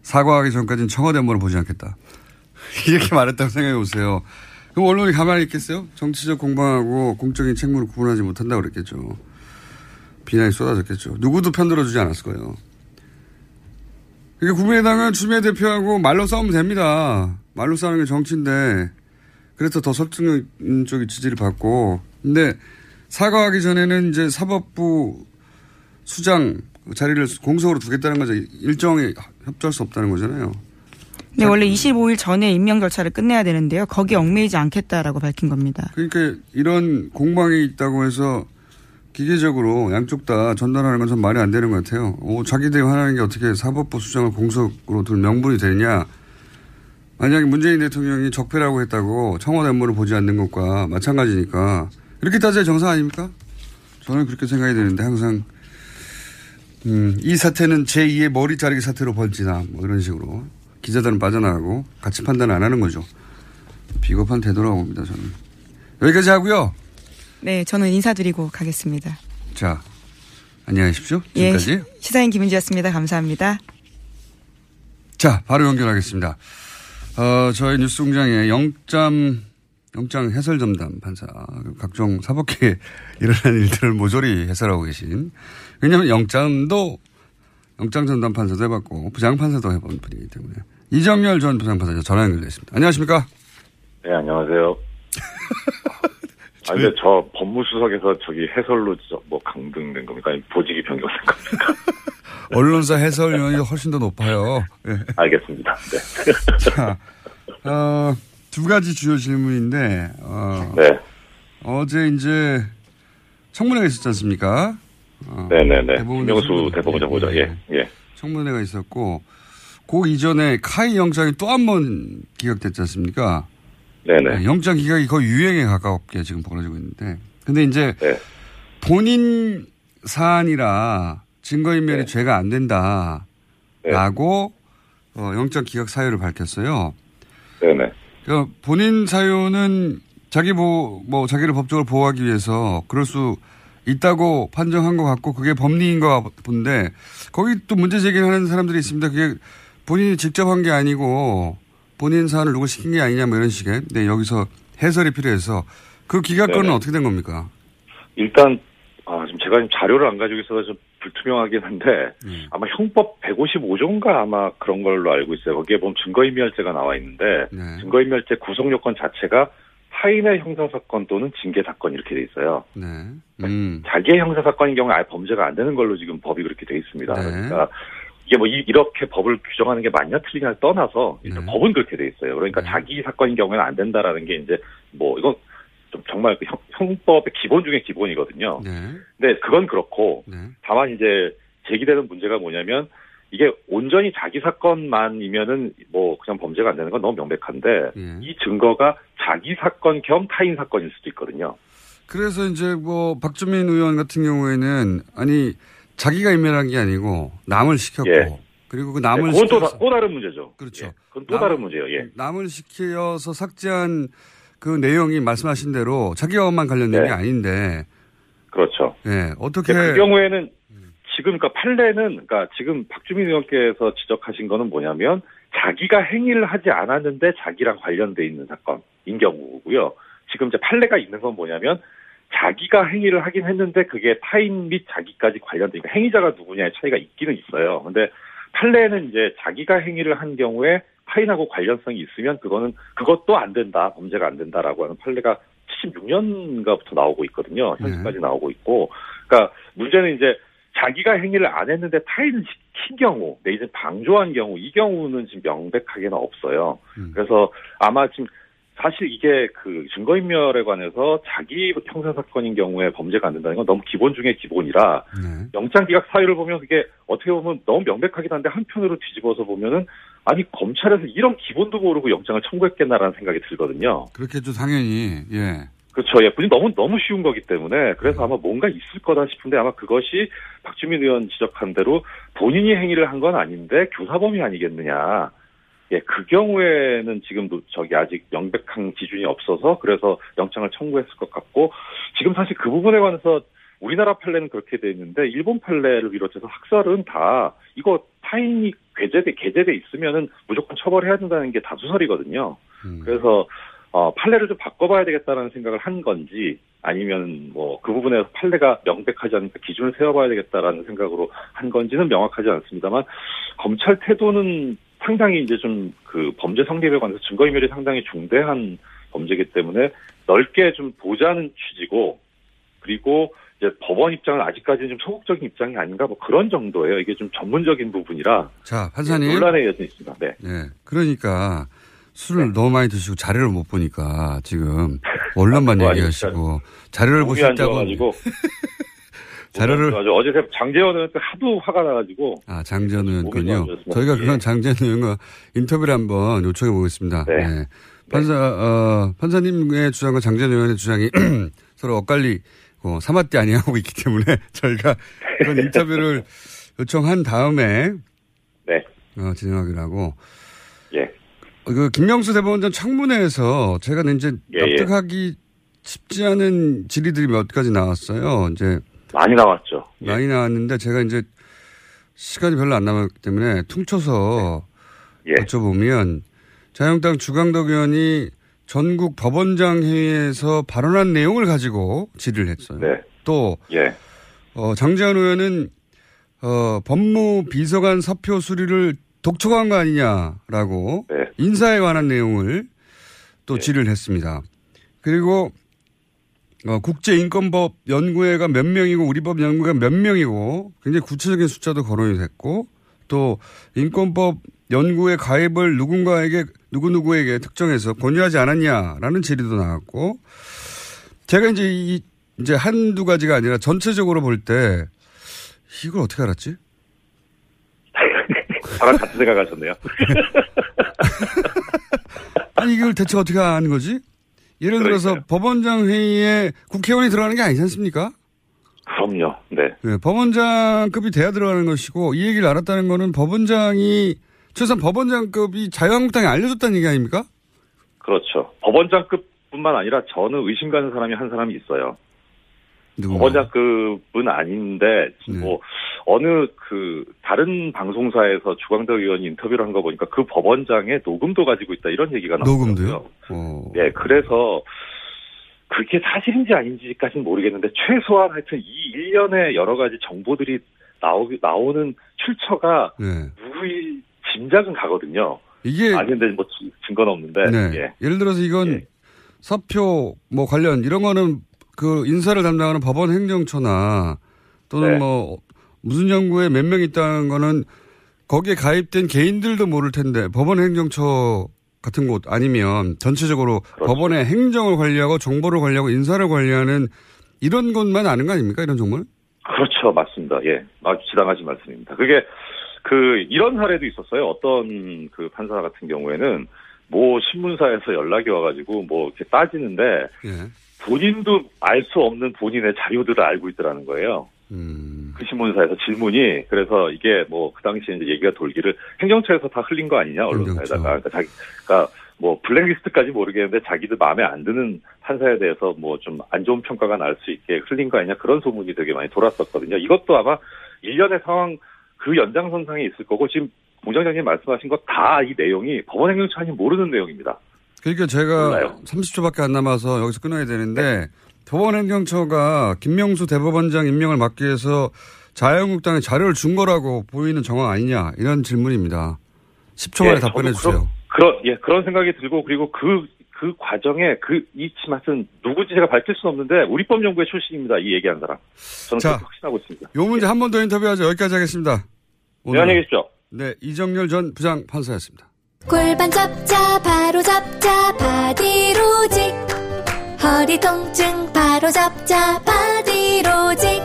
[0.03, 1.95] 사과하기 전까지는 청와대 한번 보지 않겠다.
[2.87, 4.21] 이렇게 말했다고 생각해 보세요.
[4.73, 5.87] 그럼 언론이 가만히 있겠어요?
[5.95, 9.17] 정치적 공방하고 공적인 책무를 구분하지 못한다고 그랬겠죠.
[10.25, 11.15] 비난이 쏟아졌겠죠.
[11.19, 12.55] 누구도 편들어주지 않았을 거예요.
[14.39, 17.37] 그러니까 국민의당은 추미애 대표하고 말로 싸우면 됩니다.
[17.53, 18.89] 말로 싸우는 게 정치인데
[19.55, 22.57] 그래서 더 설득적인 지지를 받고 근데
[23.11, 25.25] 사과하기 전에는 이제 사법부
[26.05, 26.61] 수장
[26.95, 28.33] 자리를 공석으로 두겠다는 거죠.
[28.33, 29.13] 일정에
[29.43, 30.51] 협조할 수 없다는 거잖아요.
[31.31, 33.85] 근데 원래 25일 전에 임명 절차를 끝내야 되는데요.
[33.85, 35.91] 거기에 얽매이지 않겠다라고 밝힌 겁니다.
[35.93, 38.45] 그러니까 이런 공방이 있다고 해서
[39.13, 42.17] 기계적으로 양쪽 다 전달하는 건 좀 말이 안 되는 것 같아요.
[42.21, 46.05] 오, 자기들이 화나는 게 어떻게 사법부 수장을 공석으로 둘 명분이 되냐.
[47.17, 51.89] 만약에 문재인 대통령이 적폐라고 했다고 청와대 업무를 보지 않는 것과 마찬가지니까
[52.21, 53.29] 이렇게 따져야 정상 아닙니까?
[54.05, 55.43] 저는 그렇게 생각이 되는데 항상
[56.85, 60.45] 음, 이 사태는 제2의 머리 자르기 사태로 번지나 뭐 이런 식으로
[60.81, 63.05] 기자들은 빠져나가고 같이 판단 안 하는 거죠.
[64.01, 65.31] 비겁한 태도라고 봅니다 저는.
[66.01, 66.73] 여기까지 하고요.
[67.41, 69.17] 네, 저는 인사드리고 가겠습니다.
[69.53, 69.81] 자,
[70.65, 71.21] 안녕히 계십시오.
[71.35, 71.65] 예, 지금까지.
[71.99, 72.91] 시- 시사인 김은지였습니다.
[72.91, 73.59] 감사합니다.
[75.17, 76.37] 자, 바로 연결하겠습니다.
[77.17, 79.41] 어, 저희 뉴스 공장에 영장,
[79.97, 81.25] 영장 해설 전담 판사,
[81.77, 82.75] 각종 사법계에
[83.19, 85.31] 일어나는 일들을 모조리 해설하고 계신.
[85.81, 86.97] 왜냐하면 영장도,
[87.79, 90.55] 영장 전담 판사도 해봤고, 부장판사도 해본 분이기 때문에.
[90.91, 92.75] 이정열 전 부장판사 전화 연결되어 있습니다.
[92.75, 93.25] 안녕하십니까?
[94.03, 94.77] 네, 안녕하세요.
[96.69, 100.31] 아, 근데 저 법무수석에서 저기 해설로 저뭐 강등된 겁니까?
[100.53, 101.73] 보직이 변경된 겁니까?
[102.53, 104.63] 언론사 해설위원이 훨씬 더 높아요.
[104.87, 104.97] 예.
[105.15, 105.75] 알겠습니다.
[105.75, 106.59] 네.
[106.59, 106.97] 자,
[107.63, 108.13] 어,
[108.51, 110.99] 두 가지 주요 질문인데, 어, 네.
[111.63, 112.61] 어제 이제
[113.53, 114.77] 청문회가 있었지 않습니까?
[115.27, 116.03] 어, 네네네.
[116.03, 117.33] 김명수 선고- 대법원장 보자.
[117.33, 117.89] 예, 예.
[118.15, 119.23] 청문회가 있었고,
[119.87, 123.47] 그 이전에 카이 영장이 또 한 번 기각됐지 않습니까?
[124.05, 124.39] 네네.
[124.39, 128.17] 네, 영장 기각이 거의 유행에 가깝게 지금 벌어지고 있는데, 근데 이제 네.
[128.81, 129.65] 본인
[130.03, 132.05] 사안이라 증거인멸이 네.
[132.05, 133.23] 죄가 안 된다라고
[135.13, 136.93] 어, 영장 기각 사유를 밝혔어요.
[137.61, 137.91] 네네.
[138.25, 143.35] 그 본인 사유는 자기 보, 뭐, 자기를 법적으로 보호하기 위해서 그럴 수
[143.87, 146.91] 있다고 판정한 것 같고 그게 법리인 것 본데
[147.31, 149.09] 거기 또 문제 제기하는 사람들이 있습니다.
[149.09, 149.35] 그게
[149.85, 151.57] 본인이 직접 한 게 아니고
[151.97, 153.81] 본인 사안을 누구 시킨 게 아니냐 뭐 이런 식의.
[153.91, 154.45] 네, 여기서
[154.81, 155.63] 해설이 필요해서
[156.07, 156.73] 그 기각권은 네네.
[156.75, 157.49] 어떻게 된 겁니까?
[158.15, 158.59] 일단,
[159.05, 162.47] 아, 지금 제가 지금 자료를 안 가지고 있어서 좀 불투명하긴 한데, 네.
[162.51, 165.55] 아마 형법 155조인가 아마 그런 걸로 알고 있어요.
[165.55, 167.81] 거기에 보면 증거인멸죄가 나와 있는데, 네.
[167.81, 169.49] 증거인멸죄 구성요건 자체가
[169.91, 172.63] 타인의 형사사건 또는 징계사건 이렇게 돼 있어요.
[172.73, 172.85] 네.
[173.43, 173.83] 음.
[173.85, 177.13] 자기의 형사사건인 경우에 아예 범죄가 안 되는 걸로 지금 법이 그렇게 돼 있습니다.
[177.13, 177.21] 네.
[177.21, 177.67] 그러니까
[178.25, 181.51] 이게 뭐 이, 렇게 법을 규정하는 게 맞냐 틀리냐를 떠나서 일단 네.
[181.51, 182.35] 법은 그렇게 돼 있어요.
[182.35, 182.67] 그러니까 네.
[182.67, 184.57] 자기 사건인 경우에는 안 된다라는 게 이제
[184.91, 185.35] 뭐 이건
[185.91, 188.61] 좀 정말 그 형, 형법의 기본 중에 기본이거든요.
[188.63, 188.69] 네.
[189.17, 190.37] 근데 그건 그렇고 네.
[190.63, 191.35] 다만 이제
[191.69, 192.87] 제기되는 문제가 뭐냐면
[193.31, 198.17] 이게 온전히 자기 사건만이면은 뭐 그냥 범죄가 안 되는 건 너무 명백한데 예.
[198.21, 201.55] 이 증거가 자기 사건 겸 타인 사건일 수도 있거든요.
[202.07, 205.53] 그래서 이제 뭐 박주민 의원 같은 경우에는 아니
[205.95, 208.37] 자기가 인멸한 게 아니고 남을 시켰고 예.
[208.67, 210.53] 그리고 그 남을 네, 그건 또, 또 다른 문제죠.
[210.57, 210.87] 그렇죠.
[210.87, 211.89] 예, 그건 또 남- 다른 문제예요.
[211.93, 212.07] 예.
[212.15, 214.07] 남을 시켜서 삭제한
[214.61, 217.07] 그 내용이 말씀하신 대로 자기와만 관련된 네.
[217.07, 217.83] 게 아닌데
[218.51, 218.95] 그렇죠.
[219.07, 220.51] 예 어떻게 그 경우에는
[221.15, 225.23] 지금 그러니까 판례는 그러니까 지금 박주민 의원께서 지적하신 거는 뭐냐면
[225.55, 229.93] 자기가 행위를 하지 않았는데 자기랑 관련돼 있는 사건인 경우고요.
[230.31, 231.81] 지금 이제 판례가 있는 건 뭐냐면
[232.33, 237.81] 자기가 행위를 하긴 했는데 그게 타인 및 자기까지 관련돼 있고 행위자가 누구냐의 차이가 있기는 있어요.
[237.81, 238.11] 근데
[238.53, 244.37] 판례는 이제 자기가 행위를 한 경우에 타인하고 관련성이 있으면 그거는 그것도 안 된다 범죄가 안
[244.37, 245.37] 된다라고 하는 판례가
[245.83, 247.75] 76년가부터 나오고 있거든요.
[247.79, 248.89] 현재까지 나오고 있고
[249.27, 250.37] 그러니까 문제는 이제
[250.77, 252.43] 자기가 행위를 안 했는데 타인을
[252.73, 256.79] 시킨 경우, 내지 방조한 경우, 이 경우는 지금 명백하게는 없어요.
[256.97, 257.11] 음.
[257.13, 258.27] 그래서 아마 지금
[258.75, 264.33] 사실 이게 그 증거인멸에 관해서 자기 형사사건인 경우에 범죄가 안 된다는 건 너무 기본 중에
[264.33, 265.47] 기본이라 네.
[265.53, 269.85] 영장기각 사유를 보면 그게 어떻게 보면 너무 명백하긴 한데 한편으로 뒤집어서 보면은
[270.25, 274.05] 아니 검찰에서 이런 기본도 모르고 영장을 청구했겠나라는 생각이 들거든요.
[274.13, 275.21] 그렇겠죠, 당연히.
[275.31, 275.67] 예.
[275.93, 276.23] 그렇죠.
[276.23, 280.29] 예, 분이 너무 너무 쉬운 거기 때문에 그래서 아마 뭔가 있을 거다 싶은데 아마 그것이
[280.63, 282.03] 박주민 의원 지적한 대로
[282.35, 285.31] 본인이 행위를 한 건 아닌데 교사범이 아니겠느냐.
[285.91, 291.73] 예, 그 경우에는 지금도 저기 아직 명백한 기준이 없어서 그래서 영장을 청구했을 것 같고
[292.17, 293.41] 지금 사실 그 부분에 관해서
[293.81, 300.29] 우리나라 판례는 그렇게 돼 있는데 일본 판례를 비롯해서 학살은 다 이거 타인이 괴제돼 게재돼 있으면은
[300.47, 302.57] 무조건 처벌해야 된다는 게 다수설이거든요.
[302.85, 303.01] 음.
[303.03, 303.47] 그래서
[303.91, 309.59] 어, 판례를 좀 바꿔봐야 되겠다는 생각을 한 건지 아니면 뭐 그 부분에서 판례가 명백하지 않으니까
[309.65, 313.03] 기준을 세워봐야 되겠다라는 생각으로 한 건지는 명확하지 않습니다만
[313.57, 318.77] 검찰 태도는 상당히 이제 좀 그 범죄 성립에 관해서 증거인멸이 상당히 중대한
[319.11, 319.91] 범죄이기 때문에
[320.27, 322.19] 넓게 좀 보자는 취지고
[322.81, 326.99] 그리고 이제 법원 입장은 아직까지는 좀 소극적인 입장이 아닌가 뭐 그런 정도예요.
[326.99, 329.31] 이게 좀 전문적인 부분이라 자, 판사님.
[329.31, 330.15] 논란의 여전히 있습니다.
[330.19, 330.27] 네.
[330.45, 330.63] 예.
[330.83, 331.67] 그러니까
[332.13, 334.99] 술을 너무 많이 드시고 자료를 못 보니까 지금
[335.35, 337.85] 원론만 뭐 얘기하시고 자료를 보셨다고
[339.53, 343.67] 자료를 아주 어제 새벽 장재원 의원 하도 화가 나가지고 아, 몸이 의원군요.
[343.91, 344.17] 저희가 예.
[344.17, 345.17] 그런 장전 의원과
[345.55, 347.25] 인터뷰를 한번 요청해 보겠습니다.
[347.27, 347.35] 네.
[347.47, 347.67] 네.
[348.09, 351.09] 판사, 어, 판사님의 주장과 장전 의원의 주장이
[351.75, 352.39] 서로 엇갈리
[352.81, 354.95] 고 사마띠 아니하고 있기 때문에 저희가
[355.37, 356.23] 그런 인터뷰를
[356.79, 357.91] 요청한 다음에
[358.65, 358.83] 네.
[359.17, 360.13] 어, 진행하기로 하고
[360.95, 361.11] 예.
[361.63, 364.75] 그 김명수 대법원장 청문회에서 제가 이제 예, 예.
[364.75, 365.35] 납득하기
[365.83, 368.49] 쉽지 않은 질의들이 몇 가지 나왔어요.
[368.51, 368.79] 이제
[369.13, 369.85] 많이 나왔죠.
[369.99, 371.21] 많이 나왔는데 제가 이제
[372.15, 374.65] 시간이 별로 안 남았기 때문에 퉁쳐서
[375.27, 375.33] 예.
[375.33, 376.21] 여쭤보면
[376.73, 378.29] 자유한국당 주강덕 의원이
[378.71, 382.79] 전국 법원장 회의에서 발언한 내용을 가지고 질의를 했어요.
[382.79, 383.01] 네.
[383.25, 383.93] 또 예.
[384.53, 385.69] 어, 장재현 의원은
[386.41, 391.15] 어, 법무 비서관 사표 수리를 독촉한 거 아니냐라고 네.
[391.37, 392.69] 인사에 관한 내용을
[393.45, 394.41] 또 질의를 했습니다.
[395.01, 395.51] 그리고
[396.65, 402.67] 어, 국제인권법 연구회가 몇 명이고 우리 법 연구회가 몇 명이고 굉장히 구체적인 숫자도 거론이 됐고
[403.09, 403.37] 또
[403.75, 404.37] 인권법
[404.71, 410.17] 연구회 가입을 누군가에게 누구누구에게 특정해서 권유하지 않았냐라는 질의도 나왔고
[411.27, 412.01] 제가 이제 이
[412.39, 414.85] 이제 한두 가지가 아니라 전체적으로 볼 때
[415.85, 416.55] 이걸 어떻게 알았지?
[418.79, 419.73] 저랑 같은 생각하셨네요.
[422.55, 423.99] 아니 이걸 대체 어떻게 아는 거지?
[424.61, 428.11] 예를 들어서 법원장 회의에 국회의원이 들어가는 게 아니지 않습니까?
[428.85, 429.35] 그럼요.
[429.49, 429.73] 네.
[429.81, 434.15] 네, 법원장급이 돼야 들어가는 것이고 이 얘기를 알았다는 거는 법원장이
[434.53, 437.23] 최소한 법원장급이 자유한국당에 알려줬다는 얘기 아닙니까?
[437.99, 438.51] 그렇죠.
[438.61, 441.97] 법원장급뿐만 아니라 저는 의심 가는 사람이 한 사람이 있어요.
[442.97, 443.13] 누구?
[443.13, 445.39] 법원장급은 아닌데 네.
[445.39, 445.59] 뭐
[446.05, 451.89] 어느 그 다른 방송사에서 주광덕 의원이 인터뷰를 한 거 보니까 그 법원장의 녹음도 가지고 있다
[451.89, 452.57] 이런 얘기가 나오고요.
[452.57, 453.05] 녹음도요?
[453.31, 453.71] 어.
[453.77, 454.61] 예, 그래서
[455.69, 460.59] 그게 사실인지 아닌지까지는 모르겠는데 최소한 하여튼 이 일련의 여러 가지 정보들이
[460.99, 463.05] 나오 나오는 출처가 네.
[463.41, 464.01] 누구의
[464.33, 465.39] 짐작은 가거든요.
[465.63, 467.51] 이게 아닌데 뭐 증- 증거는 없는데.
[467.51, 467.71] 네.
[467.77, 467.93] 예.
[468.01, 468.81] 예를 들어서 이건
[469.41, 471.39] 사표 뭐 관련 이런 거는
[471.75, 474.17] 그 인사를 담당하는 법원 행정처나
[474.69, 474.97] 또는 네.
[474.99, 475.37] 뭐
[475.81, 477.63] 무슨 연구에 몇 명 있다는 거는
[478.27, 481.47] 거기에 가입된 개인들도 모를 텐데 법원 행정처
[481.81, 483.85] 같은 곳 아니면 전체적으로 그렇죠.
[483.93, 486.87] 법원의 행정을 관리하고 정보를 관리하고 인사를 관리하는
[487.41, 488.61] 이런 것만 아는 거 아닙니까?
[488.61, 489.05] 이런 정보는?
[489.43, 490.39] 그렇죠, 맞습니다.
[490.45, 491.95] 예, 아주 지당하신 말씀입니다.
[491.95, 492.21] 그게
[492.83, 494.27] 그 이런 사례도 있었어요.
[494.27, 496.47] 어떤 그 판사 같은 경우에는
[496.87, 499.83] 모 신문사에서 연락이 와가지고 뭐 이렇게 따지는데
[500.25, 500.29] 예.
[500.85, 504.27] 본인도 알 수 없는 본인의 자료들을 알고 있더라는 거예요.
[504.51, 505.13] 음.
[505.15, 509.97] 그 신문사에서 질문이 그래서 이게 뭐 그 당시에 이제 얘기가 돌기를 행정처에서 다 흘린 거
[509.99, 511.27] 아니냐 언론사에다가 그러니까 자기
[511.65, 516.97] 그러니까 뭐 블랙리스트까지 모르겠는데 자기들 마음에 안 드는 판사에 대해서 뭐 좀 안 좋은 평가가
[516.97, 519.77] 날 수 있게 흘린 거 아니냐 그런 소문이 되게 많이 돌았었거든요.
[519.77, 520.37] 이것도 아마
[520.81, 521.57] 일련의 상황
[522.01, 523.49] 그 연장선상에 있을 거고 지금
[523.83, 527.37] 공장장님 말씀하신 거다이 내용이 법원 행정처는 모르는 내용입니다.
[527.81, 528.75] 그러니까 제가 몰라요.
[528.85, 531.07] 30초밖에 안 남아서 여기서 끊어야 되는데
[531.47, 534.89] 법원 행정처가 김명수 대법원장 임명을 막기 위해서
[535.33, 539.17] 자유한국당에 자료를 준 거라고 보이는 정황 아니냐 이런 질문입니다.
[539.75, 540.87] 10초 만에 예, 답변해 주세요.
[541.07, 543.07] 그런, 그런 예 그런 생각이 들고 그리고 그
[543.41, 547.79] 그 과정에 그 이 치맛은 누구지 제가 밝힐 수는 없는데 우리법 연구회 출신입니다.
[547.79, 548.37] 이 얘기한 사람.
[548.89, 549.89] 저는 자, 확신하고 있습니다.
[549.95, 551.05] 요 문제 한 번 더 인터뷰하죠.
[551.05, 551.83] 여기까지 하겠습니다.
[552.43, 553.09] 네, 안녕히 계십시오.
[553.31, 555.27] 네, 이정렬 전 부장 판사였습니다.
[555.67, 559.33] 골반 잡자 바로 잡자 바디로직
[560.21, 563.81] 허리 통증 바로 잡자 바디로직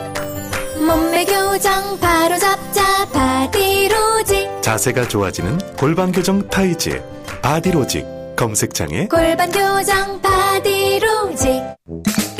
[0.85, 7.01] 몸매 교정 바로 잡자 바디로직 자세가 좋아지는 골반 교정 타이즈
[7.41, 8.05] 바디로직
[8.37, 9.09] 검색창에.
[9.09, 11.61] 골반 교정 바디로직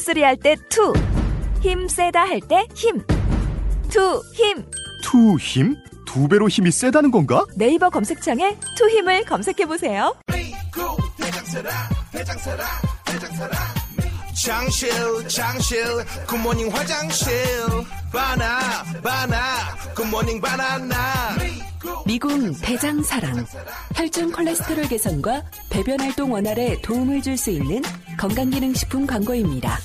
[0.00, 0.92] three 할 때 two.
[1.60, 3.04] 힘 세다 할 때 힘.
[3.90, 4.64] 투, 힘.
[5.02, 5.76] 투 힘?
[6.06, 7.44] 두 배로 힘이 세다는 건가?
[7.54, 10.16] 네이버 검색창에 투 힘을 검색해 보세요.
[12.24, 12.38] 장
[14.34, 15.84] 실 장실
[16.26, 17.32] good morning 화장실.
[18.12, 19.38] 바나 바나
[19.94, 20.96] good morning 바나나.
[22.06, 23.46] 미궁 대장사랑.
[23.94, 27.82] 혈중 콜레스테롤 개선과 배변 활동 원활에 도움을 줄 수 있는
[28.18, 29.78] 건강기능식품 광고입니다.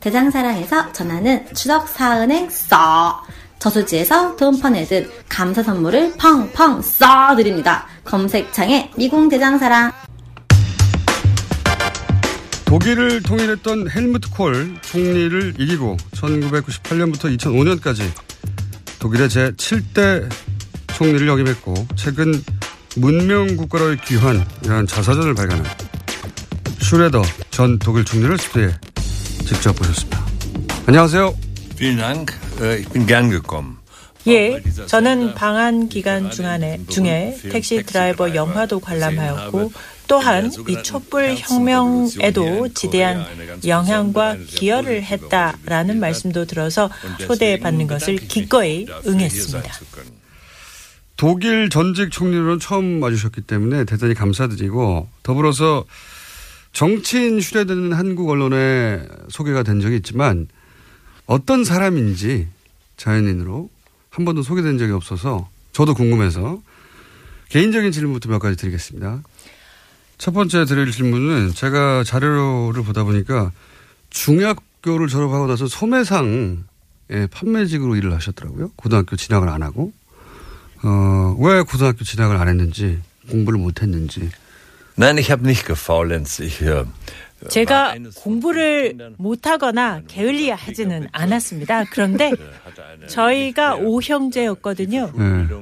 [0.00, 3.22] 대장사랑에서 전하는 추석 사은행 써.
[3.58, 7.86] 저수지에서 돈 퍼내듯 감사 선물을 펑펑 써 드립니다.
[8.04, 9.92] 검색창에 미궁 대장사랑
[12.68, 18.02] 독일을 통일했던 헬무트 콜 총리를 이기고 1998년부터 2005년까지
[18.98, 20.28] 독일의 제7대
[20.88, 22.44] 총리를 역임했고 최근
[22.96, 25.64] 문명 국가로의 귀환 이라는 자서전을 발간한
[26.82, 28.74] 슈레더 전 독일 총리를 스튜디오에
[29.46, 30.22] 직접 보셨습니다.
[30.86, 31.34] 안녕하세요.
[31.78, 32.34] Vielen Dank.
[32.60, 33.78] Äh, Ich bin gern gekommen.
[34.26, 39.72] 예, 저는 방한 기간 중간에, 중에 택시 드라이버 영화도 관람하였고
[40.08, 43.24] 또한 이 촛불 혁명에도 지대한
[43.66, 46.90] 영향과 기여를 했다라는 말씀도 들어서
[47.20, 49.72] 초대받는 것을 기꺼이 응했습니다.
[51.16, 55.84] 독일 전직 총리로는 처음 와주셨기 때문에 대단히 감사드리고 더불어서
[56.72, 60.48] 정치인 슈레드는 한국 언론에 소개가 된 적이 있지만
[61.26, 62.48] 어떤 사람인지
[62.96, 63.68] 자연인으로
[64.10, 66.62] 한 번도 소개된 적이 없어서 저도 궁금해서
[67.48, 69.22] 개인적인 질문부터 몇 가지 드리겠습니다.
[70.18, 73.52] 첫 번째 드릴 질문은 제가 자료를 보다 보니까
[74.10, 76.58] 중학교를 졸업하고 나서 소매상의
[77.30, 78.72] 판매직으로 일을 하셨더라고요.
[78.74, 79.92] 고등학교 진학을 안 하고.
[80.82, 83.00] 어, 왜 고등학교 진학을 안 했는지,
[83.30, 84.30] 공부를 못 했는지.
[84.96, 86.40] Nein, ich habe nicht gefaulenzt.
[86.40, 86.84] Ich äh,
[87.48, 91.84] 제가 공부를 못하거나 게을리 하지는 않았습니다.
[91.84, 92.32] 그런데
[93.08, 95.12] 저희가 오형제였거든요.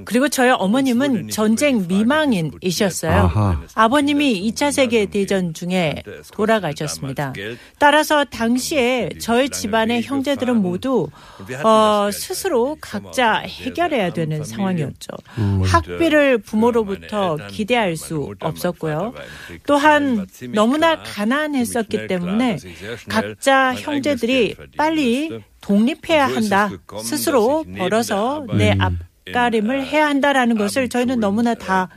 [0.07, 3.13] 그리고 저희 어머님은 전쟁 미망인이셨어요.
[3.13, 3.61] 아하.
[3.75, 7.35] 아버님이 2차 세계 대전 중에 돌아가셨습니다.
[7.79, 11.09] 따라서 당시에 저희 집안의 형제들은 모두
[11.63, 15.09] 어, 스스로 각자 해결해야 되는 상황이었죠.
[15.65, 19.13] 학비를 부모로부터 기대할 수 없었고요.
[19.67, 22.57] 또한 너무나 가난했 했었기 때문에
[23.09, 26.71] 각자 형제들이 빨리 독립해야 한다.
[27.03, 28.93] 스스로 벌어서 내 앞
[29.33, 31.89] 가림을 해야 한다라는 것을 저희는 너무나 다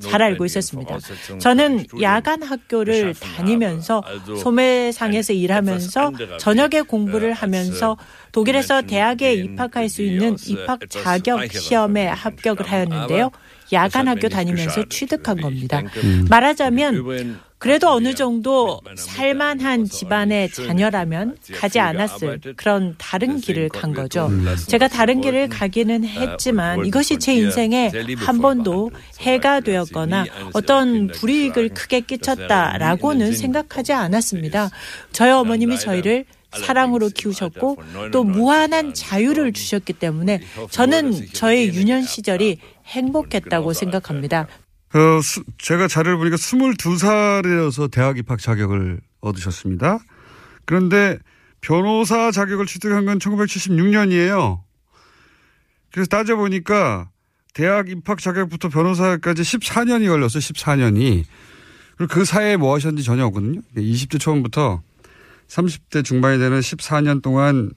[0.00, 0.98] 잘 알고 있었습니다.
[1.40, 4.04] 저는 야간 학교를 다니면서
[4.40, 7.96] 소매상에서 일하면서 저녁에 공부를 하면서
[8.30, 13.32] 독일에서 대학에 입학할 수 있는 입학 자격 시험에 합격을 하였는데요.
[13.72, 15.82] 야간 학교 다니면서 취득한 겁니다.
[16.28, 24.30] 말하자면 그래도 어느 정도 살만한 집안의 자녀라면 가지 않았을 그런 다른 길을 간 거죠.
[24.66, 32.00] 제가 다른 길을 가기는 했지만 이것이 제 인생에 한 번도 해가 되었거나 어떤 불이익을 크게
[32.00, 34.70] 끼쳤다라고는 생각하지 않았습니다.
[35.12, 37.76] 저희 어머님이 저희를 사랑으로 키우셨고
[38.10, 44.48] 또 무한한 자유를 주셨기 때문에 저는 저의 유년 시절이 행복했다고 생각합니다.
[44.92, 50.00] 어, 수, 제가 자료를 보니까 22살이어서 대학 입학 자격을 얻으셨습니다.
[50.64, 51.18] 그런데
[51.60, 54.62] 변호사 자격을 취득한 건 1976년이에요.
[55.92, 57.10] 그래서 따져보니까
[57.54, 60.40] 대학 입학 자격부터 변호사까지 14년이 걸렸어요.
[60.40, 61.24] 14년이.
[61.96, 63.60] 그리고 그 사이에 뭐 하셨는지 전혀 없거든요.
[63.76, 64.82] 20대 초반부터
[65.48, 67.70] 30대 중반이 되는 14년 동안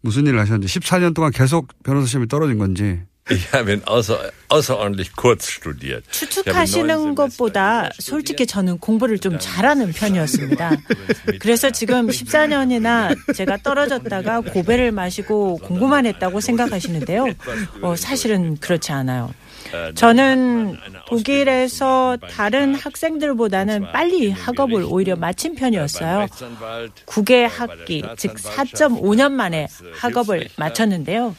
[0.00, 5.16] 무슨 일을 하셨는지 14년 동안 계속 변호사 시험이 떨어진 건지 Ich habe ihn außer, außerordentlich
[5.16, 6.04] kurz studiert.
[6.12, 10.76] 추측하시는 것보다 솔직히 저는 공부를 좀 잘하는 편이었습니다.
[11.40, 17.26] 그래서 지금 14년이나 제가 떨어졌다가 고배를 마시고 공부만 했다고 생각하시는데요.
[17.82, 19.34] 어, 사실은 그렇지 않아요.
[19.94, 20.76] 저는
[21.06, 26.26] 독일에서 다른 학생들보다는 빨리 학업을 오히려 마친 편이었어요.
[27.04, 31.34] 국외 학기, 즉 4.5년 만에 학업을 마쳤는데요.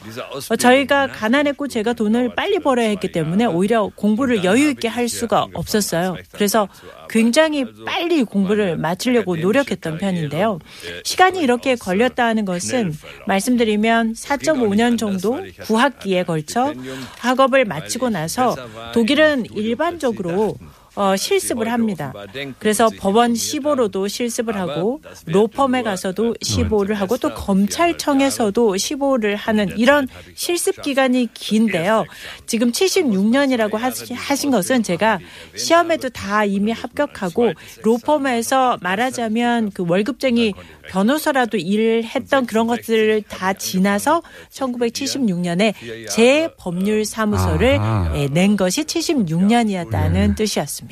[0.50, 5.46] 어, 저희가 가난했고 제가 돈을 빨리 벌어야 했기 때문에 오히려 공부를 여유 있게 할 수가
[5.54, 6.16] 없었어요.
[6.32, 6.68] 그래서
[7.08, 10.58] 굉장히 빨리 공부를 마치려고 노력했던 편인데요.
[11.04, 12.94] 시간이 이렇게 걸렸다는 것은
[13.26, 16.74] 말씀드리면 4.5년 정도 9학기에 걸쳐
[17.18, 18.56] 학업을 마치고 나서
[18.92, 20.56] 독일은 일반적으로
[20.98, 22.12] 어, 실습을 합니다.
[22.58, 30.82] 그래서 법원 시보로도 실습을 하고 로펌에 가서도 시보를 하고 또 검찰청에서도 시보를 하는 이런 실습
[30.82, 32.04] 기간이 긴데요.
[32.46, 33.78] 지금 76년이라고
[34.12, 35.20] 하신 것은 제가
[35.54, 37.52] 시험에도 다 이미 합격하고
[37.84, 40.52] 로펌에서 말하자면 그 월급쟁이
[40.88, 45.74] 변호사라도 일을 했던 그런 것들을 다 지나서 1976년에
[46.10, 47.78] 제 법률 사무소를.
[48.16, 50.87] 예, 낸 것이 76년이었다는 뜻이었습니다.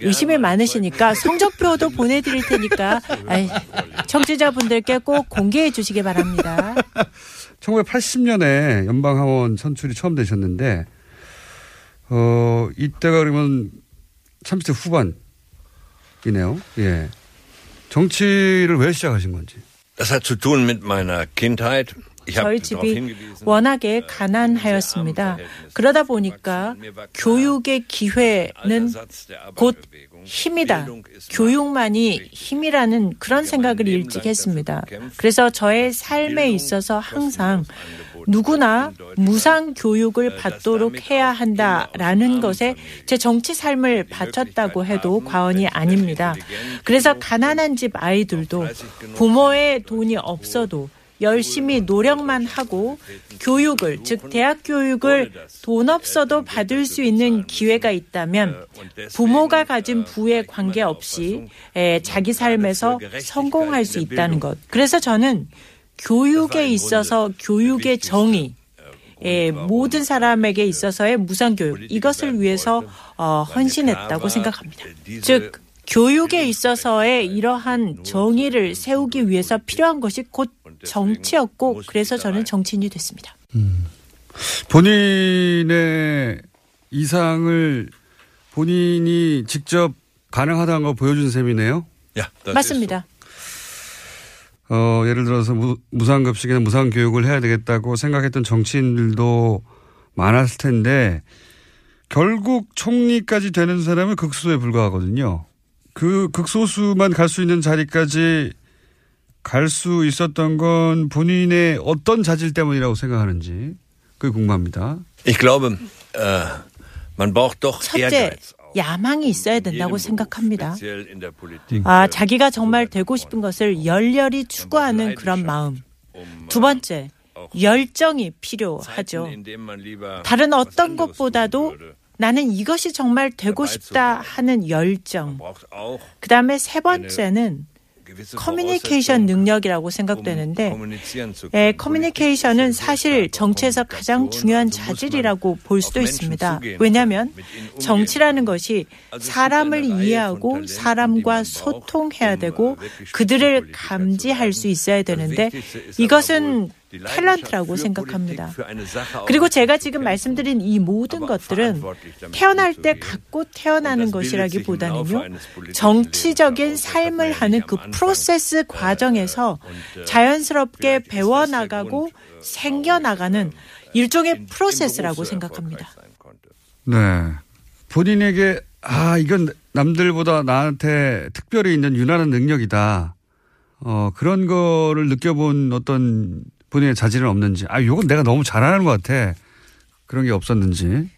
[0.00, 3.48] 의심이 많으시니까 성적표도 보내드릴 테니까 아이,
[4.06, 6.74] 청취자분들께 꼭 공개해 주시기 바랍니다.
[7.60, 10.84] 1980년에 연방하원 선출이 처음 되셨는데,
[12.10, 13.70] 어, 이때가 그러면
[14.44, 14.72] 30대
[16.24, 16.60] 후반이네요.
[16.78, 17.08] 예.
[17.88, 19.56] 정치를 왜 시작하신 건지.
[19.96, 21.94] Das hat zu tun mit meiner Kindheit.
[22.32, 25.38] 저희 집이 워낙에 가난하였습니다.
[25.72, 26.74] 그러다 보니까
[27.14, 28.92] 교육의 기회는
[29.54, 29.76] 곧
[30.24, 30.86] 힘이다.
[31.30, 34.84] 교육만이 힘이라는 그런 생각을 일찍 했습니다.
[35.16, 37.64] 그래서 저의 삶에 있어서 항상
[38.26, 42.74] 누구나 무상 교육을 받도록 해야 한다라는 것에
[43.06, 46.34] 제 정치 삶을 바쳤다고 해도 과언이 아닙니다.
[46.84, 48.66] 그래서 가난한 집 아이들도
[49.14, 50.88] 부모의 돈이 없어도
[51.20, 52.98] 열심히 노력만 하고
[53.40, 58.66] 교육을 즉 대학 교육을 돈 없어도 받을 수 있는 기회가 있다면
[59.12, 64.58] 부모가 가진 부에 관계없이 에, 자기 삶에서 성공할 수 있다는 것.
[64.68, 65.48] 그래서 저는
[65.98, 68.54] 교육에 있어서 교육의 정의
[69.24, 72.84] 예, 모든 사람에게 있어서의 무상교육 이것을 위해서
[73.16, 74.84] 어, 헌신했다고 생각합니다.
[75.22, 75.52] 즉
[75.86, 80.50] 교육에 있어서의 이러한 정의를 세우기 위해서 필요한 것이 곧
[80.86, 83.36] 정치였고 그래서 저는 정치인이 됐습니다.
[84.68, 86.40] 본인의
[86.90, 87.88] 이상을
[88.52, 89.92] 본인이 직접
[90.30, 91.86] 가능하다는 걸 보여준 셈이네요.
[92.54, 93.06] 맞습니다.
[94.68, 99.62] 어, 예를 들어서 무, 무상급식이나 무상교육을 해야 되겠다고 생각했던 정치인들도
[100.14, 101.22] 많았을 텐데
[102.08, 105.44] 결국 총리까지 되는 사람은 극소에 불과하거든요.
[105.92, 108.52] 그 극소수만 갈 수 있는 자리까지
[109.46, 113.76] 갈 수 있었던 건 본인의 어떤 자질 때문이라고 생각하는지
[114.18, 114.98] 그게 궁금합니다.
[115.24, 115.78] Ich glaube,
[116.16, 116.46] äh,
[117.16, 118.54] man braucht doch 첫째, Ehrgeiz.
[118.74, 120.74] 야망이 있어야 된다고 생각합니다.
[121.84, 125.80] 아, 자기가 정말 되고 싶은 것을 열렬히 추구하는 그런 마음.
[126.48, 127.10] 두 번째,
[127.58, 129.30] 열정이 필요하죠.
[130.24, 131.76] 다른 어떤 것보다도
[132.18, 135.38] 나는 이것이 정말 되고 싶다 하는 열정.
[136.18, 137.66] 그 다음에 세 번째는
[138.36, 140.74] 커뮤니케이션 능력이라고 생각되는데,
[141.54, 146.60] 예, 커뮤니케이션은 사실 정치에서 가장 중요한 자질이라고 볼 수도 있습니다.
[146.78, 147.32] 왜냐하면
[147.80, 148.86] 정치라는 것이
[149.18, 152.76] 사람을 이해하고 사람과 소통해야 되고
[153.12, 155.50] 그들을 감지할 수 있어야 되는데
[155.98, 158.52] 이것은 탤런트라고 생각합니다.
[159.26, 161.82] 그리고 제가 지금 말씀드린 이 모든 것들은
[162.32, 165.36] 태어날 때 갖고 태어나는 것이라기보다는요,
[165.72, 169.58] 정치적인 삶을 하는 그 프로세스 과정에서
[170.04, 173.52] 자연스럽게 배워나가고 생겨나가는
[173.94, 175.88] 일종의 프로세스라고 생각합니다.
[176.84, 176.96] 네.
[177.88, 183.14] 본인에게 아 이건 남들보다 나한테 특별히 있는 유난한 능력이다.
[183.80, 187.64] 어 그런 거를 느껴본 어떤 본인의 자질은 없는지.
[187.68, 189.34] 아 이건 내가 너무 잘하는 것 같아.
[190.06, 191.08] 그런 게 없었는지.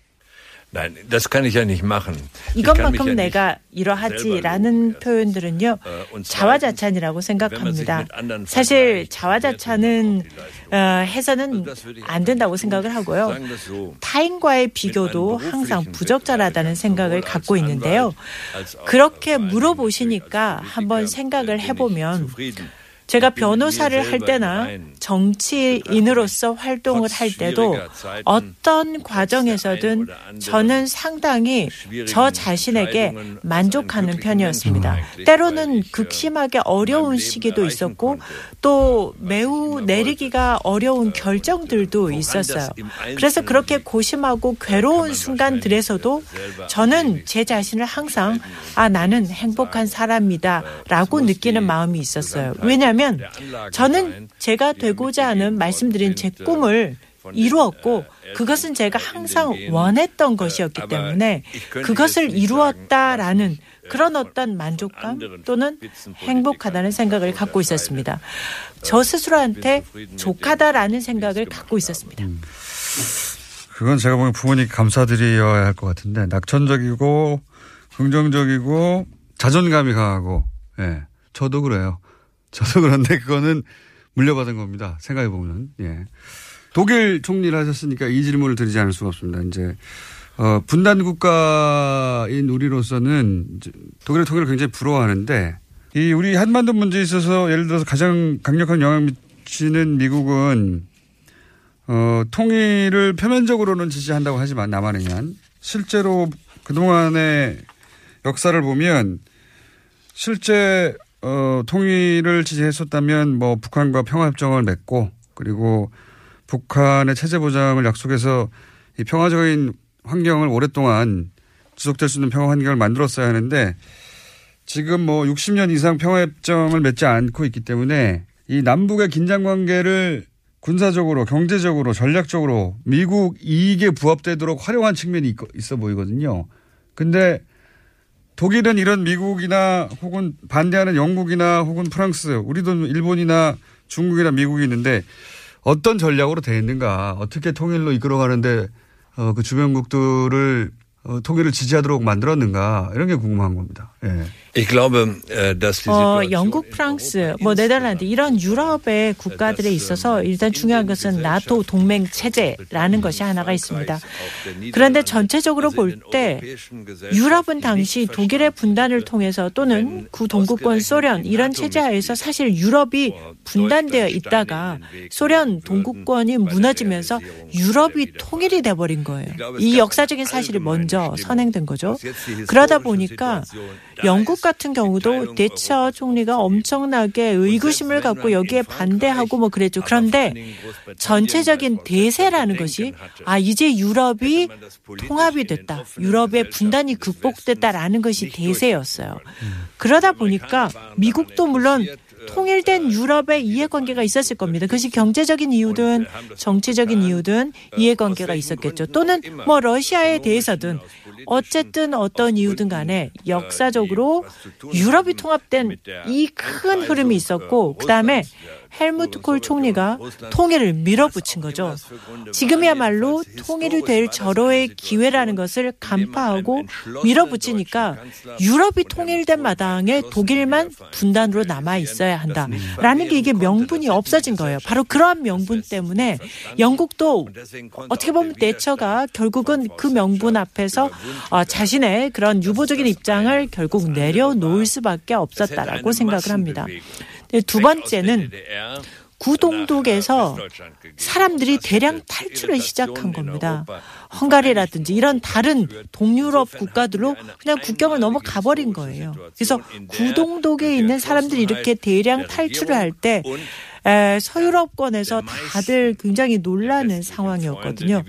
[0.70, 2.14] Nein, das kann ich ja nicht machen.
[2.54, 5.78] 이것만큼 내가 이러하지라는 표현들은요
[6.22, 8.04] 자화자찬이라고 생각합니다.
[8.46, 10.22] 사실 자화자찬은
[10.70, 11.64] 어, 해서는
[12.04, 13.34] 안 된다고 생각을 하고요.
[14.00, 18.14] 타인과의 비교도 항상 부적절하다는 생각을 갖고 있는데요.
[18.84, 22.28] 그렇게 물어보시니까 한번 생각을 해보면
[23.08, 24.68] 제가 변호사를 할 때나
[25.00, 27.78] 정치인으로서 활동을 할 때도
[28.24, 30.06] 어떤 과정에서든
[30.40, 31.70] 저는 상당히
[32.06, 34.98] 저 자신에게 만족하는 편이었습니다.
[35.24, 38.18] 때로는 극심하게 어려운 시기도 있었고
[38.60, 42.68] 또 매우 내리기가 어려운 결정들도 있었어요.
[43.16, 46.22] 그래서 그렇게 고심하고 괴로운 순간들에서도
[46.68, 48.38] 저는 제 자신을 항상
[48.74, 52.52] 아 나는 행복한 사람이다 라고 느끼는 마음이 있었어요.
[52.60, 52.97] 왜냐하면
[53.72, 56.96] 저는 제가 되고자 하는 말씀드린 제 꿈을
[57.34, 58.04] 이루었고
[58.36, 61.42] 그것은 제가 항상 원했던 것이었기 때문에
[61.84, 63.56] 그것을 이루었다라는
[63.90, 65.78] 그런 어떤 만족감 또는
[66.16, 68.20] 행복하다는 생각을 갖고 있었습니다.
[68.82, 69.82] 저 스스로한테
[70.16, 72.24] 족하다라는 생각을 갖고 있었습니다.
[73.74, 77.40] 그건 제가 보기엔 부모님 감사드려야 할 것 같은데 낙천적이고
[77.96, 79.06] 긍정적이고
[79.38, 80.44] 자존감이 강하고
[80.80, 81.98] 예 저도 그래요.
[82.50, 83.62] 저도 그런데 그거는
[84.14, 84.98] 물려받은 겁니다.
[85.00, 86.04] 생각해 보면 예
[86.72, 89.42] 독일 총리를 하셨으니까 이 질문을 드리지 않을 수가 없습니다.
[89.42, 89.76] 이제
[90.36, 93.60] 어, 분단 국가인 우리로서는
[94.04, 95.58] 독일의 통일을 굉장히 부러워하는데
[95.96, 100.86] 이 우리 한반도 문제에 있어서 예를 들어서 가장 강력한 영향 미치는 미국은
[101.88, 106.30] 어, 통일을 표면적으로는 지지한다고 하지만 남한에 의한 실제로
[106.64, 107.58] 그동안의
[108.26, 109.20] 역사를 보면
[110.12, 115.90] 실제 어, 통일을 지지했었다면 뭐 북한과 평화협정을 맺고 그리고
[116.46, 118.48] 북한의 체제 보장을 약속해서
[118.98, 119.72] 이 평화적인
[120.04, 121.30] 환경을 오랫동안
[121.76, 123.74] 지속될 수 있는 평화 환경을 만들었어야 하는데
[124.66, 130.26] 지금 뭐 60년 이상 평화협정을 맺지 않고 있기 때문에 이 남북의 긴장 관계를
[130.60, 136.46] 군사적으로 경제적으로 전략적으로 미국 이익에 부합되도록 활용한 측면이 있어 보이거든요.
[136.94, 137.40] 근데
[138.38, 143.56] 독일은 이런 미국이나 혹은 반대하는 영국이나 혹은 프랑스, 우리도 일본이나
[143.88, 145.02] 중국이나 미국이 있는데
[145.62, 148.68] 어떤 전략으로 되어 있는가, 어떻게 통일로 이끌어가는데
[149.16, 150.70] 어, 그 주변국들을
[151.02, 153.92] 어, 통일을 지지하도록 만들었는가 이런 게 궁금한 겁니다.
[154.04, 154.24] 예.
[155.92, 163.00] 어, 영국, 프랑스, 뭐 네덜란드 이런 유럽의 국가들에 있어서 일단 중요한 것은 나토 동맹 체제라는
[163.00, 163.98] 것이 하나가 있습니다.
[164.72, 166.40] 그런데 전체적으로 볼 때
[167.12, 174.78] 유럽은 당시 독일의 분단을 통해서 또는 구동구권 소련 이런 체제 하에서 사실 유럽이 분단되어 있다가
[175.10, 177.20] 소련 동구권이 무너지면서
[177.54, 179.28] 유럽이 통일이 돼버린 거예요.
[179.58, 181.96] 이 역사적인 사실이 먼저 선행된 거죠.
[182.46, 183.42] 그러다 보니까
[184.04, 189.82] 영국 같은 경우도 대처 총리가 엄청나게 의구심을 갖고 여기에 반대하고 뭐 그랬죠.
[189.84, 190.32] 그런데
[190.96, 192.92] 전체적인 대세라는 것이
[193.24, 194.48] 아 이제 유럽이
[195.06, 195.84] 통합이 됐다.
[195.98, 199.18] 유럽의 분단이 극복됐다라는 것이 대세였어요.
[199.76, 201.86] 그러다 보니까 미국도 물론
[202.28, 204.66] 통일된 유럽의 이해관계가 있었을 겁니다.
[204.66, 206.06] 그것이 경제적인 이유든
[206.36, 208.86] 정치적인 이유든 이해관계가 있었겠죠.
[208.86, 210.78] 또는 뭐 러시아에 대해서든
[211.26, 214.24] 어쨌든 어떤 이유든 간에 역사적으로
[214.74, 215.76] 유럽이 통합된
[216.08, 218.22] 이 큰 흐름이 있었고 그다음에
[218.80, 219.98] 헬무트 콜 총리가
[220.30, 221.74] 통일을 밀어붙인 거죠.
[222.32, 226.62] 지금이야말로 통일이 될 절호의 기회라는 것을 간파하고
[227.04, 227.96] 밀어붙이니까
[228.40, 234.58] 유럽이 통일된 마당에 독일만 분단으로 남아 있어야 한다라는 게 이게 명분이 없어진 거예요.
[234.64, 236.18] 바로 그러한 명분 때문에
[236.58, 237.28] 영국도
[237.88, 240.90] 어떻게 보면 대처가 결국은 그 명분 앞에서
[241.30, 246.66] 어, 자신의 그런 유보적인 입장을 결국 내려놓을 수밖에 없었다라고 생각을 합니다.
[247.30, 248.30] 네, 두 번째는
[249.18, 250.36] 구동독에서
[250.96, 253.66] 사람들이 대량 탈출을 시작한 겁니다.
[254.20, 259.14] 헝가리라든지 이런 다른 동유럽 국가들로 그냥 국경을 넘어가 버린 거예요.
[259.36, 259.58] 그래서
[259.88, 263.22] 구동독에 있는 사람들이 이렇게 대량 탈출을 할때
[264.20, 265.22] 서유럽권에서
[265.52, 268.02] 다들 굉장히 놀라는 상황이었거든요.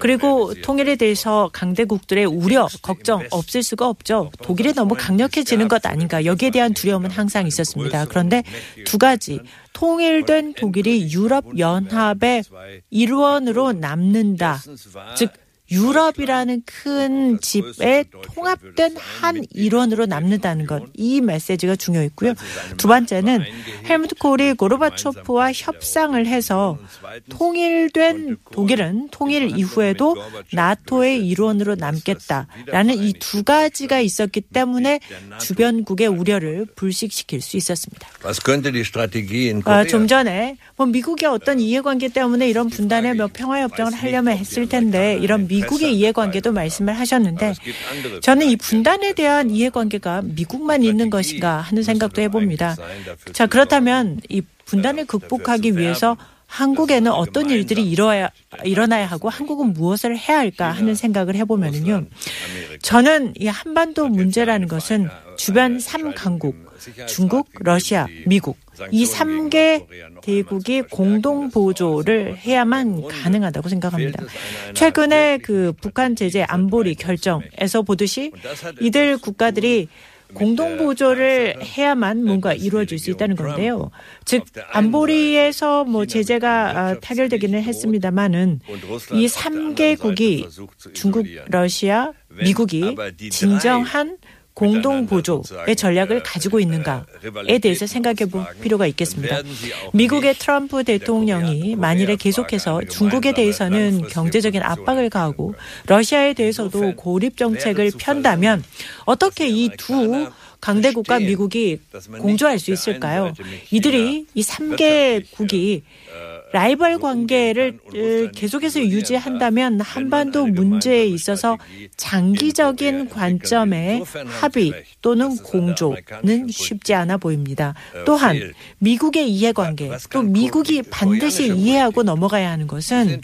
[0.00, 4.30] 그리고 통일에 대해서 강대국들의 우려, 걱정 없을 수가 없죠.
[4.42, 6.24] 독일이 너무 강력해지는 것 아닌가.
[6.24, 8.06] 여기에 대한 두려움은 항상 있었습니다.
[8.06, 8.42] 그런데
[8.84, 9.40] 두 가지.
[9.72, 12.44] 통일된 독일이 유럽 연합의
[12.88, 14.62] 일원으로 남는다.
[15.16, 15.30] 즉
[15.70, 18.04] 유럽이라는 큰 집에
[18.34, 20.84] 통합된 한 일원으로 남는다는 것.
[20.94, 22.34] 이 메시지가 중요했고요.
[22.76, 23.42] 두 번째는
[23.88, 26.78] 헬무트 콜이 고르바초프와 협상을 해서
[27.30, 30.16] 통일된 독일은 통일 이후에도
[30.52, 35.00] 나토의 일원으로 남겠다라는 이 두 가지가 있었기 때문에
[35.40, 38.08] 주변국의 우려를 불식시킬 수 있었습니다.
[39.72, 45.18] 아, 좀 전에 뭐 미국의 어떤 이해관계 때문에 이런 분단의 몇 평화협정을 하려면 했을 텐데
[45.20, 47.54] 이런 미 미국의 이해관계도 말씀을 하셨는데
[48.20, 52.76] 저는 이 분단에 대한 이해관계가 미국만 있는 것인가 하는 생각도 해봅니다.
[53.32, 58.30] 자 그렇다면 이 분단을 극복하기 위해서 한국에는 어떤 일들이 일어야,
[58.64, 62.04] 일어나야 하고 한국은 무엇을 해야 할까 하는 생각을 해보면은요.
[62.82, 66.54] 저는 이 한반도 문제라는 것은 주변 3강국,
[67.08, 68.56] 중국, 러시아, 미국,
[68.90, 69.86] 이 3개
[70.26, 74.24] 대국이 공동 보조를 해야만 가능하다고 생각합니다.
[74.74, 78.32] 최근에 그 북한 제재 안보리 결정에서 보듯이
[78.80, 79.86] 이들 국가들이
[80.34, 83.92] 공동 보조를 해야만 뭔가 이루어질 수 있다는 건데요.
[84.24, 88.60] 즉 안보리에서 뭐 제재가 아, 타결되기는 했습니다만은
[89.12, 90.48] 이 3개국이
[90.92, 92.96] 중국, 러시아, 미국이
[93.30, 94.18] 진정한
[94.56, 99.42] 공동 보조의 전략을 가지고 있는가에 대해서 생각해 볼 필요가 있겠습니다.
[99.92, 105.54] 미국의 트럼프 대통령이 만일에 계속해서 중국에 대해서는 경제적인 압박을 가하고
[105.86, 108.64] 러시아에 대해서도 고립 정책을 편다면
[109.04, 111.78] 어떻게 이두 강대국과 미국이
[112.18, 113.34] 공조할 수 있을까요?
[113.70, 115.82] 이들이 이 3개국이
[116.52, 117.78] 라이벌 관계를
[118.34, 121.58] 계속해서 유지한다면 한반도 문제에 있어서
[121.96, 124.72] 장기적인 관점의 합의
[125.02, 127.74] 또는 공조는 쉽지 않아 보입니다.
[128.04, 133.20] 또한 미국의 이해관계 또 미국이 반드시 이해하고 넘어가야 하는 것은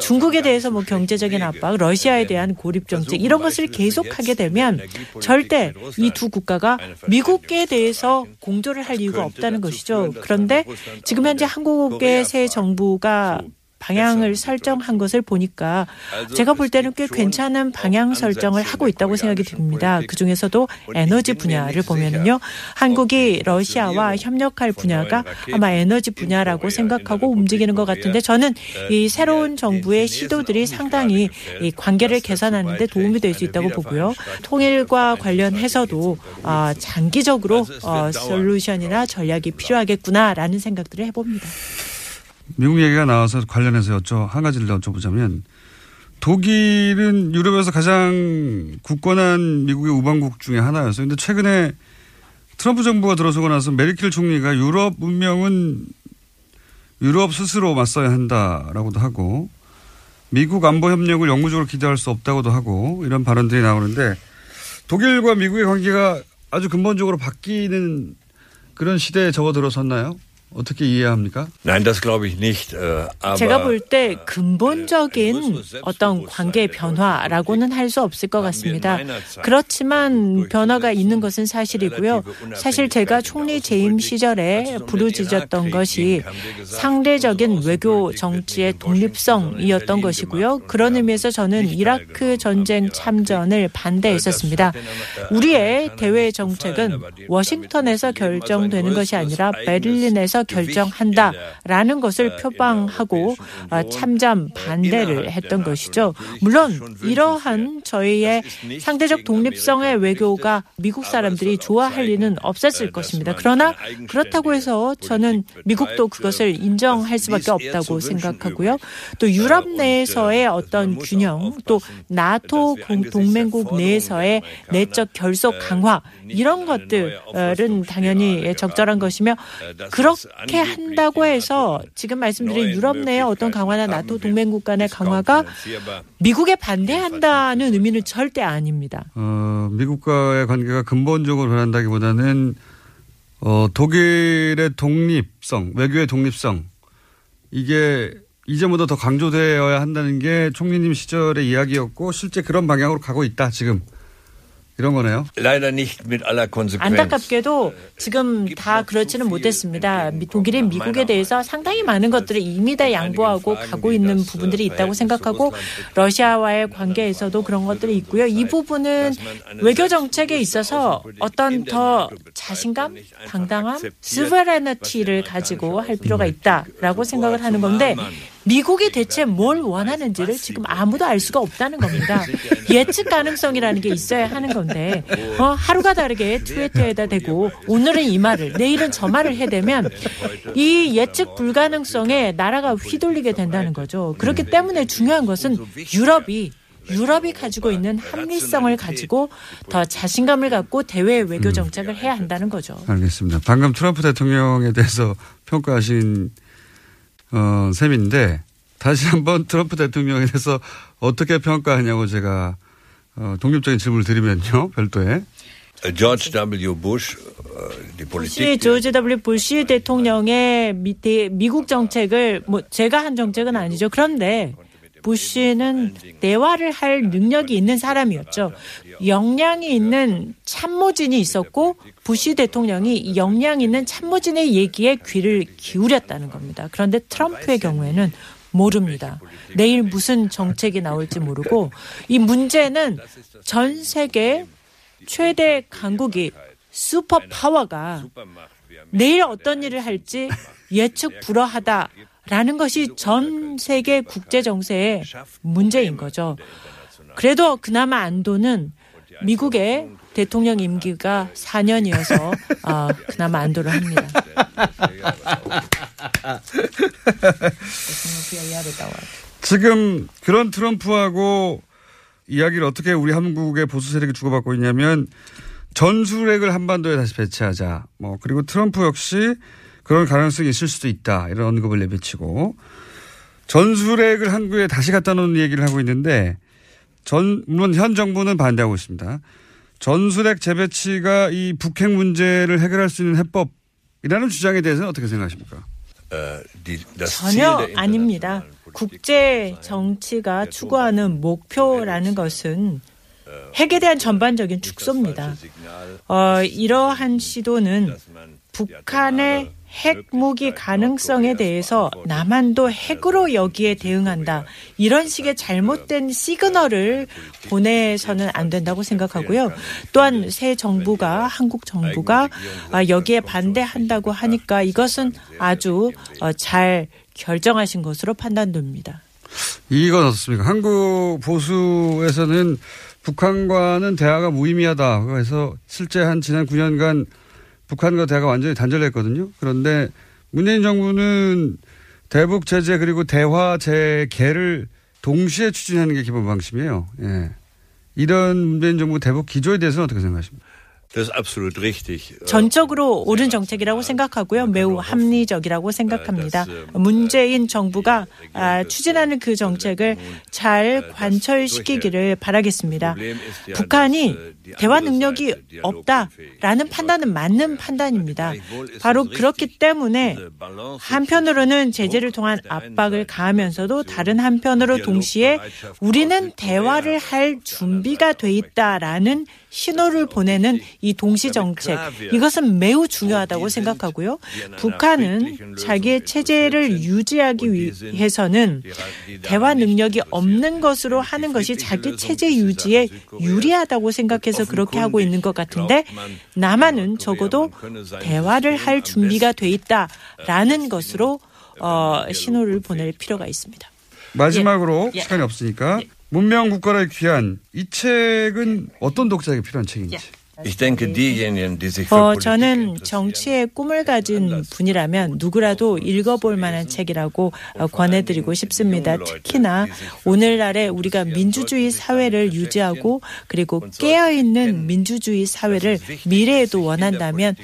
[0.00, 4.80] 중국에 대해서 뭐 경제적인 압박, 러시아에 대한 고립 정책 이런 것을 계속하게 되면
[5.20, 10.12] 절대 이 두 국가가 미국에 대해서 공조를 할 이유가 없다는 것이죠.
[10.20, 10.64] 그런데
[11.04, 13.40] 지금 현재 한국의 새 정 부가
[13.82, 15.88] 방향을 설정한 것을 보니까
[16.36, 20.00] 제가 볼 때는 꽤 괜찮은 방향 설정을 하고 있다고 생각이 듭니다.
[20.06, 22.38] 그 중에서도 에너지 분야를 보면은요,
[22.76, 28.54] 한국이 러시아와 협력할 분야가 아마 에너지 분야라고 생각하고 움직이는 것 같은데 저는
[28.88, 31.28] 이 새로운 정부의 시도들이 상당히
[31.60, 34.14] 이 관계를 개선하는데 도움이 될 수 있다고 보고요.
[34.42, 41.44] 통일과 관련해서도 어, 장기적으로 어, 솔루션이나 전략이 필요하겠구나라는 생각들을 해봅니다.
[42.56, 45.42] 미국 얘기가 나와서 관련해서 여쭤, 한 가지를 여쭤보자면
[46.20, 51.08] 독일은 유럽에서 가장 굳건한 미국의 우방국 중에 하나였어요.
[51.08, 51.72] 근데 최근에
[52.58, 55.84] 트럼프 정부가 들어서고 나서 메르켈 총리가 유럽 운명은
[57.00, 59.50] 유럽 스스로 맞서야 한다라고도 하고
[60.30, 64.14] 미국 안보 협력을 영구적으로 기대할 수 없다고도 하고 이런 발언들이 나오는데
[64.86, 66.22] 독일과 미국의 관계가
[66.52, 68.14] 아주 근본적으로 바뀌는
[68.74, 70.16] 그런 시대에 접어들어섰나요?
[70.54, 71.48] 어떻게 이해합니까?
[71.64, 72.74] Nein, das glaube ich nicht.
[72.74, 78.98] Äh, aber 제가 볼 때 근본적인 어떤 관계 변화라고는 할 수 없을 것 같습니다.
[79.42, 82.22] 그렇지만 변화가 있는 것은 사실이고요.
[82.54, 86.22] 사실 제가 총리 재임 시절에 부르짖었던 것이
[86.64, 90.60] 상대적인 외교 정치의 독립성이었던 것이고요.
[90.66, 94.72] 그런 의미에서 저는 이라크 전쟁 참전을 반대했었습니다.
[95.30, 96.98] 우리의 대외 정책은
[97.28, 103.36] 워싱턴에서 결정되는 것이 아니라 베를린에서 결정한다라는 것을 표방하고
[103.70, 106.14] 어, 참전 반대를 했던 것이죠.
[106.40, 108.42] 물론 이러한 저희의
[108.80, 113.34] 상대적 독립성의 외교가 미국 사람들이 좋아할 리는 없었을 것입니다.
[113.36, 113.74] 그러나
[114.08, 118.78] 그렇다고 해서 저는 미국도 그것을 인정할 수밖에 없다고 생각하고요.
[119.18, 122.76] 또 유럽 내에서의 어떤 균형, 또 나토
[123.10, 129.36] 동맹국 내에서의 내적 결속 강화 이런 것들은 당연히 적절한 것이며
[129.90, 135.44] 그렇게 그렇게 한다고 해서 지금 말씀드린 유럽 내의 어떤 강화나 나토 동맹국 간의 강화가
[136.18, 139.04] 미국에 반대한다는 의미는 절대 아닙니다.
[139.14, 142.54] 어, 미국과의 관계가 근본적으로 변한다기보다는
[143.40, 146.64] 어, 독일의 독립성, 외교의 독립성
[147.50, 148.12] 이게
[148.46, 153.82] 이전보다 더 강조되어야 한다는 게 총리님 시절의 이야기였고 실제 그런 방향으로 가고 있다 지금.
[154.78, 155.26] 이런 거네요.
[156.84, 160.10] 안타깝게도 지금 다 그렇지는 못했습니다.
[160.30, 165.52] 독일이 미국에 대해서 상당히 많은 것들을 이미 다 양보하고 가고 있는 부분들이 있다고 생각하고
[165.94, 168.26] 러시아와의 관계에서도 그런 것들이 있고요.
[168.26, 169.12] 이 부분은
[169.60, 172.96] 외교 정책에 있어서 어떤 더 자신감,
[173.28, 177.94] 당당함, 스베레너티를 가지고 할 필요가 있다라고 생각을 하는 건데
[178.44, 182.24] 미국이 대체 뭘 원하는지를 지금 아무도 알 수가 없다는 겁니다.
[182.70, 185.04] 예측 가능성이라는 게 있어야 하는 건데
[185.38, 189.88] 어, 하루가 다르게 트위터에다 대고 오늘은 이 말을 내일은 저 말을 해대면
[190.54, 194.14] 이 예측 불가능성에 나라가 휘둘리게 된다는 거죠.
[194.18, 195.56] 그렇기 때문에 중요한 것은
[195.94, 196.52] 유럽이
[196.90, 199.28] 유럽이 가지고 있는 합리성을 가지고
[199.68, 202.76] 더 자신감을 갖고 대외 외교 정책을 해야 한다는 거죠.
[202.88, 203.40] 알겠습니다.
[203.46, 205.14] 방금 트럼프 대통령에 대해서
[205.46, 206.30] 평가하신
[207.32, 208.42] 어, 셈인데
[208.78, 210.60] 다시 한번 트럼프 대통령에 대해서
[211.00, 212.56] 어떻게 평가하냐고 제가
[213.16, 214.70] 어, 독립적인 질문을 드리면요.
[214.70, 215.22] 별도에.
[215.96, 216.76] George W.
[216.76, 217.16] 부시
[218.08, 218.58] Politik.
[218.60, 219.18] 조지 W.
[219.20, 223.88] 부시 대통령의 미, 대- 미국 정책을 뭐 제가 한 정책은 아니죠.
[223.88, 224.54] 그런데
[225.02, 228.52] 부시는 대화를 할 능력이 있는 사람이었죠.
[229.04, 236.68] 역량이 있는 참모진이 있었고 부시 대통령이 역량 있는 참모진의 얘기에 귀를 기울였다는 겁니다.
[236.70, 238.12] 그런데 트럼프의 경우에는
[238.52, 239.18] 모릅니다.
[239.56, 241.70] 내일 무슨 정책이 나올지 모르고
[242.08, 242.98] 이 문제는
[243.44, 244.46] 전 세계
[245.06, 246.30] 최대 강국이
[246.70, 248.04] 슈퍼 파워가
[248.90, 250.28] 내일 어떤 일을 할지
[250.70, 251.88] 예측 불허하다
[252.28, 255.02] 라는 것이 전 세계 국제 정세의
[255.40, 256.36] 문제인 거죠.
[257.16, 258.72] 그래도 그나마 안도는
[259.24, 262.32] 미국의 대통령 임기가 4년이어서
[262.68, 264.06] 어, 그나마 안도를 합니다.
[269.42, 271.62] 지금 그런 트럼프하고
[272.28, 275.06] 이야기를 어떻게 우리 한국의 보수 세력이 주고받고 있냐면
[275.74, 277.86] 전술핵을 한반도에 다시 배치하자.
[277.98, 279.34] 뭐 그리고 트럼프 역시
[279.92, 281.28] 그런 가능성이 있을 수도 있다.
[281.28, 282.56] 이런 언급을 내비치고
[283.46, 286.38] 전술핵을 한국에 다시 갖다 놓는 얘기를 하고 있는데
[287.04, 289.20] 전 물론 현 정부는 반대하고 있습니다.
[289.80, 295.62] 전술핵 재배치가 이 북핵 문제를 해결할 수 있는 해법이라는 주장에 대해서는 어떻게 생각하십니까?
[297.04, 298.46] Ziel 전혀 아닙니다.
[298.72, 302.80] 국제 정치가 추구하는 목표라는 것은
[303.56, 305.34] 핵에 대한 전반적인 축소입니다.
[306.08, 307.94] 어, 이러한 시도는
[308.52, 314.44] 북한의 핵무기 가능성에 대해서 남한도 핵으로 여기에 대응한다.
[314.76, 317.06] 이런 식의 잘못된 시그널을
[317.48, 319.50] 보내서는 안 된다고 생각하고요.
[319.92, 322.28] 또한 새 정부가 한국 정부가
[322.70, 329.00] 아, 여기에 반대한다고 하니까 이것은 아주 어, 잘 결정하신 것으로 판단됩니다.
[329.70, 330.44] 이건 어떻습니까?
[330.44, 332.58] 한국 보수에서는
[333.02, 335.04] 북한과는 대화가 무의미하다.
[335.06, 337.06] 그래서 실제 한 지난 9년간
[337.72, 339.30] 북한과 대화가 완전히 단절했거든요.
[339.40, 339.88] 그런데
[340.30, 341.56] 문재인 정부는
[342.10, 344.68] 대북 제재 그리고 대화 재개를
[345.00, 346.86] 동시에 추진하는 게 기본 방침이에요.
[347.00, 347.30] 예.
[347.94, 350.46] 이런 문재인 정부 대북 기조에 대해서는 어떻게 생각하십니까?
[350.94, 352.18] Richtig.
[352.26, 354.46] 전적으로 옳은 정책이라고 생각하고요.
[354.46, 356.44] 매우 합리적이라고 생각합니다.
[356.74, 359.96] 문재인 정부가 아, 추진하는 그 정책을
[360.30, 362.96] 잘 관철시키기를 바라겠습니다.
[363.54, 364.16] 북한이
[364.58, 368.34] 대화 능력이 없다라는 판단은 맞는 판단입니다.
[368.80, 370.16] 바로 그렇기 때문에
[370.80, 375.38] 한편으로는 제재를 통한 압박을 가하면서도 다른 한편으로 동시에
[375.80, 381.78] 우리는 대화를 할 준비가 돼 있다라는 신호를 보내는 이 동시 정책
[382.12, 384.18] 이것은 매우 중요하다고 생각하고요.
[384.56, 388.62] 북한은 자기의 체제를 유지하기 위해서는
[389.20, 392.88] 대화 능력이 없는 것으로 하는 것이 자기 체제 유지에
[393.20, 395.84] 유리하다고 생각해서 그렇게 하고 있는 것 같은데
[396.34, 397.50] 남한은 적어도
[398.00, 401.20] 대화를 할 준비가 돼 있다라는 것으로
[401.60, 403.70] 어, 신호를 보낼 필요가 있습니다.
[404.14, 404.98] 마지막으로 예.
[404.98, 405.02] 예.
[405.02, 405.80] 시간이 없으니까
[406.12, 409.96] 문명 국가를 귀한 이 책은 어떤 독자에게 필요한 책인지.
[409.96, 410.21] Ich
[411.96, 418.96] 어, 저는 정치의 꿈을 가진 분이라면 누구라도 읽어볼 만한 책이라고 어, 권해드리고 싶습니다.
[418.96, 419.66] 특히나
[420.04, 427.34] 오늘날에 우리가 민주주의 사회를 유지하고 그리고 깨어있는 민주주의 사회를 미래에도 원한다면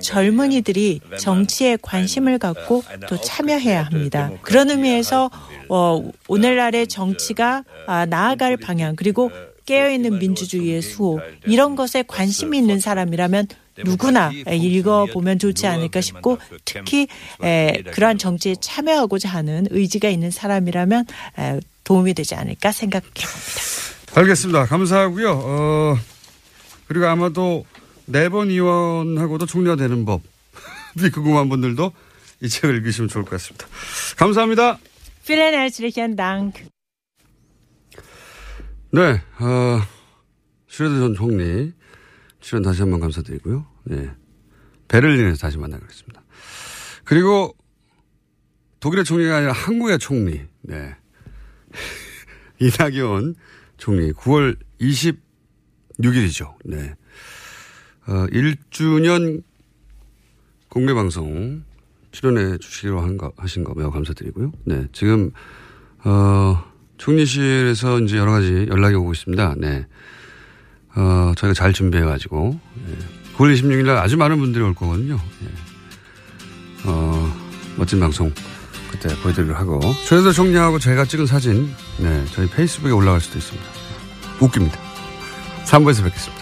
[0.00, 4.30] 젊은이들이 정치에 관심을 갖고 또 참여해야 합니다.
[4.42, 5.30] 그런 의미에서
[5.68, 9.30] 어, 오늘날의 정치가 아, 나아갈 방향 그리고
[9.68, 13.48] 깨어있는 민주주의의 수호 이런 것에 관심이 있는 사람이라면
[13.84, 17.06] 누구나 읽어보면 좋지 않을까 싶고 특히
[17.42, 21.04] 에, 그러한 정치에 참여하고자 하는 의지가 있는 사람이라면
[21.38, 23.60] 에, 도움이 되지 않을까 생각해 봅니다.
[24.14, 24.64] 알겠습니다.
[24.64, 25.32] 감사하고요.
[25.44, 25.98] 어,
[26.86, 27.66] 그리고 아마도
[28.06, 30.22] 네번 의원하고도 총리가 되는 법이
[31.12, 31.92] 궁금한 분들도
[32.40, 33.66] 이 책을 읽으시면 좋을 것 같습니다.
[34.16, 34.78] 감사합니다.
[35.26, 36.77] Vielen herzlichen Dank.
[38.90, 39.82] 네, 어,
[40.66, 41.74] 슈레드 전 총리
[42.40, 43.66] 출연 다시 한번 감사드리고요.
[43.84, 44.10] 네,
[44.88, 46.22] 베를린에서 다시 만나겠습니다.
[47.04, 47.54] 그리고
[48.80, 50.96] 독일의 총리가 아니라 한국의 총리, 네,
[52.60, 53.34] 이낙연
[53.76, 56.54] 총리 9월 26일이죠.
[56.64, 56.94] 네,
[58.06, 59.42] 어, 1주년
[60.70, 61.62] 공개 방송
[62.10, 64.52] 출연해 주시기로 한 거, 하신 거 매우 감사드리고요.
[64.64, 65.30] 네, 지금
[66.04, 66.67] 어.
[66.98, 69.54] 총리실에서 이제 여러 가지 연락이 오고 있습니다.
[69.58, 69.86] 네.
[70.94, 73.36] 어, 저희가 잘 준비해가지고, 예.
[73.36, 75.18] 9월 26일 날 아주 많은 분들이 올 거거든요.
[75.44, 75.48] 예.
[76.84, 77.32] 어,
[77.76, 78.32] 멋진 방송
[78.90, 79.80] 그때 보여드리기로 하고.
[80.06, 83.68] 최현석 총리하고 제가 찍은 사진, 네, 저희 페이스북에 올라갈 수도 있습니다.
[84.40, 84.78] 웃깁니다.
[85.66, 86.37] 3부에서 뵙겠습니다.